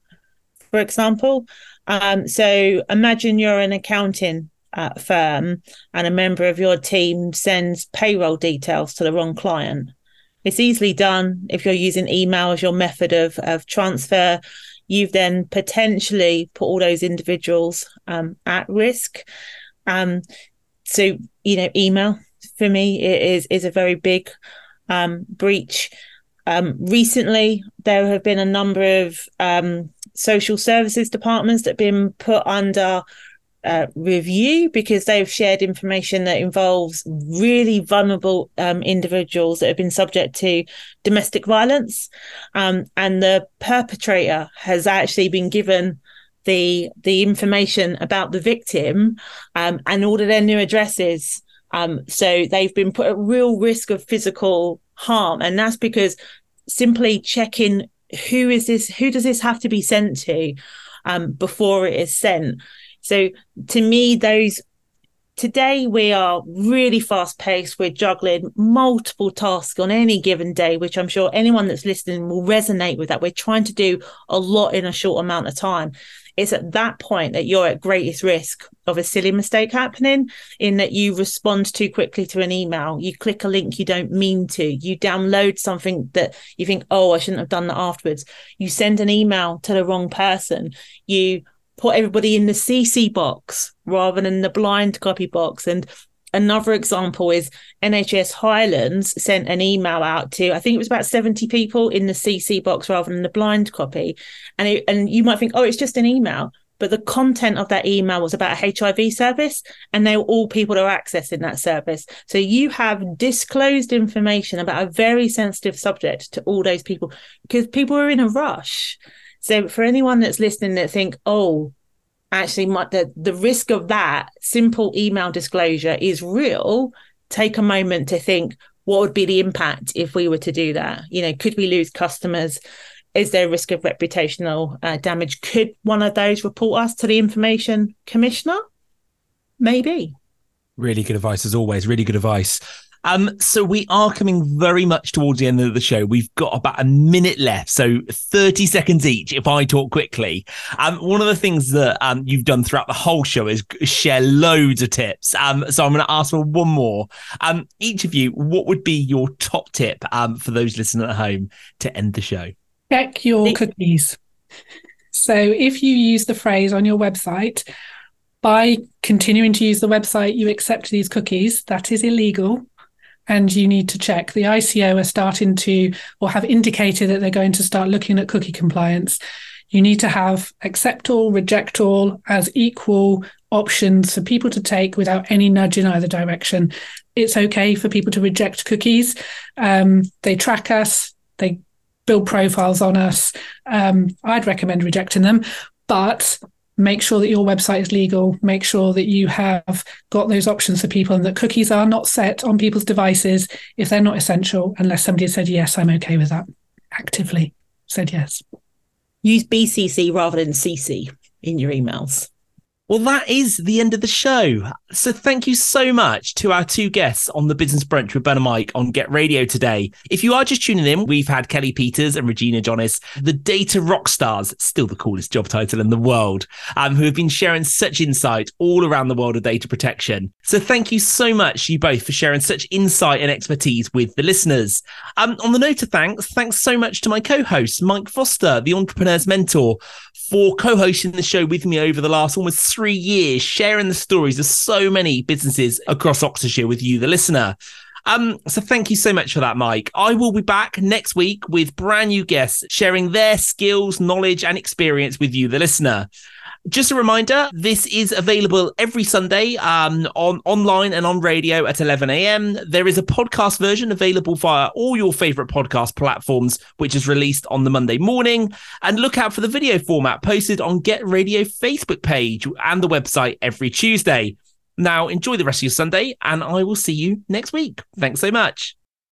for 0.70 0.80
example. 0.80 1.46
Um, 1.86 2.28
so 2.28 2.82
imagine 2.88 3.38
you're 3.38 3.60
an 3.60 3.72
accounting 3.72 4.50
uh, 4.74 4.94
firm 4.94 5.62
and 5.92 6.06
a 6.06 6.10
member 6.10 6.48
of 6.48 6.58
your 6.58 6.76
team 6.76 7.32
sends 7.32 7.86
payroll 7.86 8.36
details 8.36 8.94
to 8.94 9.04
the 9.04 9.12
wrong 9.12 9.34
client. 9.34 9.90
It's 10.44 10.60
easily 10.60 10.92
done 10.92 11.46
if 11.50 11.64
you're 11.64 11.74
using 11.74 12.08
email 12.08 12.50
as 12.50 12.62
your 12.62 12.72
method 12.72 13.12
of, 13.12 13.38
of 13.40 13.66
transfer. 13.66 14.40
You've 14.88 15.12
then 15.12 15.46
potentially 15.46 16.50
put 16.54 16.64
all 16.66 16.80
those 16.80 17.02
individuals 17.02 17.88
um, 18.06 18.36
at 18.44 18.68
risk. 18.68 19.20
Um, 19.86 20.22
so, 20.84 21.16
you 21.44 21.56
know, 21.56 21.68
email 21.76 22.18
for 22.62 22.68
me 22.68 23.02
it 23.02 23.22
is 23.22 23.46
is 23.50 23.64
a 23.64 23.70
very 23.70 23.96
big 23.96 24.30
um, 24.88 25.26
breach. 25.28 25.90
Um, 26.46 26.76
recently, 26.78 27.64
there 27.84 28.06
have 28.06 28.22
been 28.22 28.38
a 28.38 28.44
number 28.44 29.04
of 29.04 29.18
um, 29.40 29.90
social 30.14 30.56
services 30.56 31.10
departments 31.10 31.62
that 31.62 31.70
have 31.70 31.76
been 31.76 32.12
put 32.12 32.46
under 32.46 33.02
uh, 33.64 33.86
review 33.96 34.70
because 34.70 35.04
they've 35.04 35.30
shared 35.30 35.62
information 35.62 36.24
that 36.24 36.40
involves 36.40 37.02
really 37.06 37.80
vulnerable 37.80 38.50
um, 38.58 38.82
individuals 38.82 39.58
that 39.58 39.68
have 39.68 39.76
been 39.76 39.90
subject 39.90 40.36
to 40.36 40.64
domestic 41.02 41.46
violence, 41.46 42.10
um, 42.54 42.84
and 42.96 43.22
the 43.22 43.44
perpetrator 43.58 44.48
has 44.56 44.86
actually 44.86 45.28
been 45.28 45.48
given 45.48 45.98
the 46.44 46.90
the 47.02 47.22
information 47.22 47.96
about 48.00 48.30
the 48.30 48.40
victim 48.40 49.16
um, 49.56 49.80
and 49.86 50.04
all 50.04 50.20
of 50.20 50.28
their 50.28 50.40
new 50.40 50.58
addresses 50.58 51.41
um, 51.72 52.00
so 52.06 52.46
they've 52.46 52.74
been 52.74 52.92
put 52.92 53.06
at 53.06 53.18
real 53.18 53.58
risk 53.58 53.90
of 53.90 54.04
physical 54.04 54.80
harm. 54.94 55.40
And 55.42 55.58
that's 55.58 55.76
because 55.76 56.16
simply 56.68 57.20
checking 57.20 57.88
who 58.28 58.50
is 58.50 58.66
this, 58.66 58.88
who 58.88 59.10
does 59.10 59.24
this 59.24 59.40
have 59.40 59.60
to 59.60 59.68
be 59.68 59.82
sent 59.82 60.18
to 60.20 60.54
um, 61.04 61.32
before 61.32 61.86
it 61.86 61.98
is 61.98 62.16
sent. 62.16 62.60
So 63.00 63.30
to 63.68 63.80
me, 63.80 64.16
those 64.16 64.60
today 65.34 65.86
we 65.86 66.12
are 66.12 66.42
really 66.46 67.00
fast 67.00 67.38
paced. 67.38 67.78
We're 67.78 67.90
juggling 67.90 68.52
multiple 68.54 69.30
tasks 69.30 69.80
on 69.80 69.90
any 69.90 70.20
given 70.20 70.52
day, 70.52 70.76
which 70.76 70.98
I'm 70.98 71.08
sure 71.08 71.30
anyone 71.32 71.68
that's 71.68 71.86
listening 71.86 72.28
will 72.28 72.42
resonate 72.42 72.98
with 72.98 73.08
that. 73.08 73.22
We're 73.22 73.30
trying 73.30 73.64
to 73.64 73.74
do 73.74 74.00
a 74.28 74.38
lot 74.38 74.74
in 74.74 74.84
a 74.84 74.92
short 74.92 75.24
amount 75.24 75.48
of 75.48 75.56
time 75.56 75.92
it's 76.36 76.52
at 76.52 76.72
that 76.72 76.98
point 76.98 77.34
that 77.34 77.46
you're 77.46 77.66
at 77.66 77.80
greatest 77.80 78.22
risk 78.22 78.68
of 78.86 78.98
a 78.98 79.04
silly 79.04 79.32
mistake 79.32 79.72
happening 79.72 80.30
in 80.58 80.78
that 80.78 80.92
you 80.92 81.14
respond 81.14 81.72
too 81.72 81.90
quickly 81.90 82.26
to 82.26 82.40
an 82.40 82.50
email. 82.50 82.98
You 83.00 83.16
click 83.16 83.44
a 83.44 83.48
link 83.48 83.78
you 83.78 83.84
don't 83.84 84.10
mean 84.10 84.46
to. 84.48 84.64
You 84.64 84.98
download 84.98 85.58
something 85.58 86.10
that 86.14 86.34
you 86.56 86.66
think 86.66 86.84
oh 86.90 87.12
i 87.12 87.18
shouldn't 87.18 87.40
have 87.40 87.48
done 87.48 87.66
that 87.66 87.76
afterwards. 87.76 88.24
You 88.58 88.68
send 88.68 89.00
an 89.00 89.10
email 89.10 89.58
to 89.60 89.74
the 89.74 89.84
wrong 89.84 90.08
person. 90.08 90.70
You 91.06 91.42
put 91.76 91.96
everybody 91.96 92.36
in 92.36 92.46
the 92.46 92.52
cc 92.52 93.12
box 93.12 93.74
rather 93.86 94.20
than 94.20 94.42
the 94.42 94.50
blind 94.50 95.00
copy 95.00 95.26
box 95.26 95.66
and 95.66 95.86
another 96.32 96.72
example 96.72 97.30
is 97.30 97.50
NHS 97.82 98.32
Highlands 98.32 99.20
sent 99.22 99.48
an 99.48 99.60
email 99.60 100.02
out 100.02 100.32
to 100.32 100.52
I 100.52 100.58
think 100.58 100.74
it 100.74 100.78
was 100.78 100.86
about 100.86 101.06
70 101.06 101.46
people 101.48 101.88
in 101.88 102.06
the 102.06 102.12
CC 102.12 102.62
box 102.62 102.88
rather 102.88 103.12
than 103.12 103.22
the 103.22 103.28
blind 103.28 103.72
copy. 103.72 104.16
And 104.58 104.68
it, 104.68 104.84
and 104.88 105.08
you 105.10 105.24
might 105.24 105.38
think, 105.38 105.52
oh, 105.54 105.62
it's 105.62 105.76
just 105.76 105.96
an 105.96 106.06
email. 106.06 106.52
But 106.78 106.90
the 106.90 106.98
content 106.98 107.58
of 107.58 107.68
that 107.68 107.86
email 107.86 108.20
was 108.20 108.34
about 108.34 108.60
a 108.60 108.74
HIV 108.76 109.12
service, 109.12 109.62
and 109.92 110.04
they 110.04 110.16
were 110.16 110.24
all 110.24 110.48
people 110.48 110.74
that 110.74 110.82
are 110.82 110.98
accessing 110.98 111.38
that 111.42 111.60
service. 111.60 112.06
So 112.26 112.38
you 112.38 112.70
have 112.70 113.16
disclosed 113.16 113.92
information 113.92 114.58
about 114.58 114.82
a 114.82 114.90
very 114.90 115.28
sensitive 115.28 115.78
subject 115.78 116.32
to 116.32 116.42
all 116.42 116.64
those 116.64 116.82
people 116.82 117.12
because 117.42 117.68
people 117.68 117.96
are 117.96 118.10
in 118.10 118.18
a 118.18 118.28
rush. 118.28 118.98
So 119.38 119.68
for 119.68 119.84
anyone 119.84 120.18
that's 120.18 120.40
listening 120.40 120.74
that 120.74 120.90
think, 120.90 121.16
oh, 121.24 121.72
actually 122.32 122.66
my, 122.66 122.86
the, 122.86 123.12
the 123.16 123.34
risk 123.34 123.70
of 123.70 123.88
that 123.88 124.30
simple 124.40 124.92
email 124.96 125.30
disclosure 125.30 125.96
is 126.00 126.22
real. 126.22 126.92
Take 127.28 127.58
a 127.58 127.62
moment 127.62 128.08
to 128.08 128.18
think 128.18 128.56
what 128.84 129.00
would 129.00 129.14
be 129.14 129.26
the 129.26 129.38
impact 129.38 129.92
if 129.94 130.14
we 130.14 130.26
were 130.26 130.38
to 130.38 130.52
do 130.52 130.72
that? 130.72 131.04
You 131.10 131.22
know 131.22 131.34
could 131.34 131.56
we 131.56 131.68
lose 131.68 131.90
customers? 131.90 132.58
Is 133.14 133.30
there 133.30 133.46
a 133.46 133.50
risk 133.50 133.70
of 133.70 133.82
reputational 133.82 134.78
uh, 134.82 134.96
damage? 134.96 135.42
Could 135.42 135.74
one 135.82 136.02
of 136.02 136.14
those 136.14 136.44
report 136.44 136.82
us 136.82 136.94
to 136.96 137.06
the 137.06 137.18
information 137.18 137.94
commissioner? 138.06 138.58
Maybe. 139.60 140.14
Really 140.78 141.02
good 141.02 141.16
advice 141.16 141.44
as 141.44 141.54
always. 141.54 141.86
Really 141.86 142.04
good 142.04 142.16
advice 142.16 142.58
um, 143.04 143.38
so 143.40 143.64
we 143.64 143.86
are 143.88 144.12
coming 144.12 144.58
very 144.58 144.84
much 144.84 145.12
towards 145.12 145.40
the 145.40 145.46
end 145.46 145.60
of 145.60 145.74
the 145.74 145.80
show. 145.80 146.04
We've 146.04 146.32
got 146.36 146.54
about 146.54 146.80
a 146.80 146.84
minute 146.84 147.38
left, 147.38 147.68
so 147.70 147.98
30 148.08 148.66
seconds 148.66 149.06
each 149.06 149.32
if 149.32 149.46
I 149.46 149.64
talk 149.64 149.90
quickly. 149.90 150.46
Um, 150.78 150.96
one 150.98 151.20
of 151.20 151.26
the 151.26 151.36
things 151.36 151.70
that 151.72 151.98
um, 152.00 152.22
you've 152.26 152.44
done 152.44 152.62
throughout 152.62 152.86
the 152.86 152.92
whole 152.92 153.24
show 153.24 153.48
is 153.48 153.64
share 153.82 154.20
loads 154.20 154.82
of 154.82 154.90
tips. 154.90 155.34
Um, 155.34 155.64
so 155.70 155.84
I'm 155.84 155.92
going 155.92 156.04
to 156.04 156.10
ask 156.10 156.30
for 156.30 156.44
one 156.44 156.68
more. 156.68 157.08
Um, 157.40 157.68
each 157.80 158.04
of 158.04 158.14
you, 158.14 158.30
what 158.30 158.66
would 158.66 158.84
be 158.84 158.92
your 159.00 159.30
top 159.30 159.72
tip 159.72 160.04
um, 160.12 160.36
for 160.36 160.52
those 160.52 160.78
listening 160.78 161.08
at 161.08 161.16
home 161.16 161.50
to 161.80 161.96
end 161.96 162.14
the 162.14 162.20
show? 162.20 162.52
Check 162.90 163.24
your 163.24 163.52
cookies. 163.52 164.16
So 165.10 165.34
if 165.34 165.82
you 165.82 165.96
use 165.96 166.26
the 166.26 166.34
phrase 166.34 166.72
on 166.72 166.84
your 166.84 166.98
website, 166.98 167.68
by 168.42 168.76
continuing 169.02 169.52
to 169.52 169.64
use 169.64 169.78
the 169.78 169.88
website, 169.88 170.34
you 170.34 170.48
accept 170.48 170.90
these 170.90 171.08
cookies. 171.08 171.62
That 171.64 171.92
is 171.92 172.02
illegal 172.02 172.66
and 173.28 173.54
you 173.54 173.68
need 173.68 173.88
to 173.90 173.98
check. 173.98 174.32
The 174.32 174.42
ICO 174.42 174.98
are 175.00 175.04
starting 175.04 175.56
to, 175.56 175.92
or 176.20 176.30
have 176.30 176.44
indicated 176.44 177.10
that 177.10 177.20
they're 177.20 177.30
going 177.30 177.52
to 177.52 177.62
start 177.62 177.88
looking 177.88 178.18
at 178.18 178.28
cookie 178.28 178.52
compliance. 178.52 179.18
You 179.70 179.80
need 179.80 180.00
to 180.00 180.08
have 180.08 180.52
accept 180.62 181.08
all, 181.08 181.32
reject 181.32 181.80
all 181.80 182.20
as 182.28 182.50
equal 182.54 183.24
options 183.50 184.14
for 184.14 184.22
people 184.22 184.50
to 184.50 184.62
take 184.62 184.96
without 184.96 185.30
any 185.30 185.48
nudge 185.48 185.78
in 185.78 185.86
either 185.86 186.08
direction. 186.08 186.72
It's 187.14 187.36
okay 187.36 187.74
for 187.74 187.88
people 187.88 188.12
to 188.12 188.20
reject 188.20 188.64
cookies. 188.64 189.14
Um, 189.56 190.02
they 190.22 190.36
track 190.36 190.70
us, 190.70 191.14
they 191.38 191.60
build 192.06 192.26
profiles 192.26 192.80
on 192.80 192.96
us. 192.96 193.32
Um, 193.66 194.08
I'd 194.24 194.46
recommend 194.46 194.82
rejecting 194.82 195.22
them, 195.22 195.44
but 195.86 196.38
make 196.76 197.02
sure 197.02 197.20
that 197.20 197.28
your 197.28 197.44
website 197.44 197.80
is 197.80 197.92
legal, 197.92 198.36
make 198.42 198.64
sure 198.64 198.92
that 198.92 199.08
you 199.08 199.28
have 199.28 199.84
got 200.10 200.28
those 200.28 200.48
options 200.48 200.80
for 200.80 200.88
people 200.88 201.14
and 201.14 201.24
that 201.24 201.36
cookies 201.36 201.70
are 201.70 201.86
not 201.86 202.06
set 202.06 202.44
on 202.44 202.58
people's 202.58 202.84
devices 202.84 203.48
if 203.76 203.88
they're 203.88 204.00
not 204.00 204.16
essential, 204.16 204.74
unless 204.78 205.04
somebody 205.04 205.24
has 205.24 205.34
said, 205.34 205.48
yes, 205.48 205.78
I'm 205.78 205.90
okay 205.90 206.16
with 206.16 206.30
that, 206.30 206.46
actively 206.92 207.54
said 207.86 208.12
yes. 208.12 208.42
Use 209.22 209.44
BCC 209.44 210.12
rather 210.12 210.42
than 210.42 210.52
CC 210.52 211.14
in 211.42 211.58
your 211.58 211.70
emails. 211.70 212.28
Well, 212.92 213.00
that 213.04 213.26
is 213.26 213.56
the 213.56 213.80
end 213.80 213.94
of 213.94 214.02
the 214.02 214.06
show. 214.06 214.70
So 214.90 215.12
thank 215.12 215.46
you 215.46 215.54
so 215.54 215.94
much 215.94 216.34
to 216.34 216.52
our 216.52 216.62
two 216.62 216.90
guests 216.90 217.30
on 217.30 217.48
the 217.48 217.54
Business 217.54 217.84
Brunch 217.84 218.12
with 218.12 218.22
Ben 218.22 218.36
and 218.36 218.44
Mike 218.44 218.70
on 218.74 218.90
Get 218.90 219.10
Radio 219.10 219.46
today. 219.46 219.92
If 220.10 220.22
you 220.22 220.34
are 220.34 220.44
just 220.44 220.62
tuning 220.62 220.84
in, 220.84 221.06
we've 221.06 221.26
had 221.26 221.48
Kellie 221.48 221.72
Peters 221.72 222.16
and 222.16 222.28
Regina 222.28 222.60
Johnys, 222.60 223.00
the 223.18 223.32
data 223.32 223.80
rock 223.80 224.08
stars, 224.08 224.54
still 224.58 224.86
the 224.86 224.94
coolest 224.94 225.32
job 225.32 225.48
title 225.48 225.80
in 225.80 225.88
the 225.88 225.96
world, 225.96 226.46
um, 226.76 226.94
who 226.94 227.06
have 227.06 227.14
been 227.14 227.30
sharing 227.30 227.64
such 227.64 227.98
insight 227.98 228.50
all 228.58 228.84
around 228.84 229.08
the 229.08 229.14
world 229.14 229.36
of 229.36 229.42
data 229.42 229.66
protection. 229.68 230.30
So 230.42 230.60
thank 230.60 230.92
you 230.92 230.98
so 230.98 231.32
much, 231.32 231.70
you 231.70 231.78
both, 231.78 232.04
for 232.04 232.12
sharing 232.12 232.40
such 232.40 232.68
insight 232.70 233.22
and 233.22 233.30
expertise 233.30 233.90
with 233.94 234.14
the 234.16 234.22
listeners. 234.22 234.82
Um, 235.16 235.38
on 235.42 235.52
the 235.52 235.58
note 235.58 235.82
of 235.82 235.88
thanks, 235.88 236.30
thanks 236.34 236.60
so 236.60 236.76
much 236.76 237.00
to 237.00 237.08
my 237.08 237.20
co-host, 237.20 237.82
Mike 237.82 238.10
Foster, 238.10 238.60
the 238.60 238.74
entrepreneur's 238.74 239.26
mentor, 239.26 239.78
for 240.32 240.56
co-hosting 240.56 241.10
the 241.12 241.22
show 241.22 241.44
with 241.44 241.66
me 241.66 241.78
over 241.78 242.00
the 242.00 242.08
last 242.08 242.38
almost 242.38 242.58
three 242.58 242.94
years, 242.94 243.42
sharing 243.42 243.88
the 243.88 243.94
stories 243.94 244.38
of 244.38 244.46
so 244.46 244.90
many 244.90 245.20
businesses 245.20 245.78
across 245.86 246.22
Oxfordshire 246.22 246.66
with 246.66 246.82
you, 246.82 246.98
the 246.98 247.06
listener. 247.06 247.54
Um, 248.06 248.38
so 248.48 248.62
thank 248.62 248.88
you 248.88 248.96
so 248.96 249.12
much 249.12 249.34
for 249.34 249.40
that, 249.40 249.58
Mike. 249.58 249.90
I 249.94 250.14
will 250.14 250.32
be 250.32 250.40
back 250.40 250.80
next 250.80 251.14
week 251.14 251.46
with 251.50 251.76
brand 251.76 252.08
new 252.08 252.24
guests 252.24 252.64
sharing 252.70 253.12
their 253.12 253.36
skills, 253.36 254.00
knowledge, 254.00 254.42
and 254.42 254.56
experience 254.56 255.20
with 255.20 255.34
you, 255.34 255.48
the 255.48 255.58
listener. 255.58 256.08
Just 256.68 256.92
a 256.92 256.94
reminder, 256.94 257.50
this 257.52 257.86
is 257.86 258.12
available 258.12 258.72
every 258.78 259.02
Sunday 259.02 259.56
um, 259.56 260.06
on 260.14 260.40
online 260.44 260.92
and 260.92 261.04
on 261.04 261.20
radio 261.20 261.66
at 261.66 261.80
11 261.80 262.08
a.m. 262.08 262.56
There 262.68 262.86
is 262.86 262.96
a 262.96 263.02
podcast 263.02 263.58
version 263.58 263.90
available 263.90 264.36
via 264.36 264.68
all 264.76 264.96
your 264.96 265.12
favorite 265.12 265.48
podcast 265.48 265.96
platforms, 265.96 266.60
which 266.76 266.94
is 266.94 267.08
released 267.08 267.46
on 267.50 267.64
the 267.64 267.70
Monday 267.70 267.98
morning. 267.98 268.52
And 268.80 269.00
look 269.00 269.18
out 269.18 269.32
for 269.32 269.40
the 269.40 269.48
video 269.48 269.80
format 269.80 270.22
posted 270.22 270.60
on 270.60 270.78
Get 270.78 271.04
Radio 271.04 271.42
Facebook 271.42 272.00
page 272.00 272.46
and 272.64 272.80
the 272.80 272.88
website 272.88 273.38
every 273.42 273.68
Tuesday. 273.68 274.36
Now, 274.78 275.08
enjoy 275.08 275.36
the 275.36 275.44
rest 275.44 275.58
of 275.58 275.64
your 275.64 275.70
Sunday, 275.70 276.16
and 276.22 276.44
I 276.44 276.62
will 276.62 276.76
see 276.76 276.94
you 276.94 277.22
next 277.28 277.52
week. 277.52 277.82
Thanks 277.98 278.20
so 278.20 278.30
much. 278.30 278.76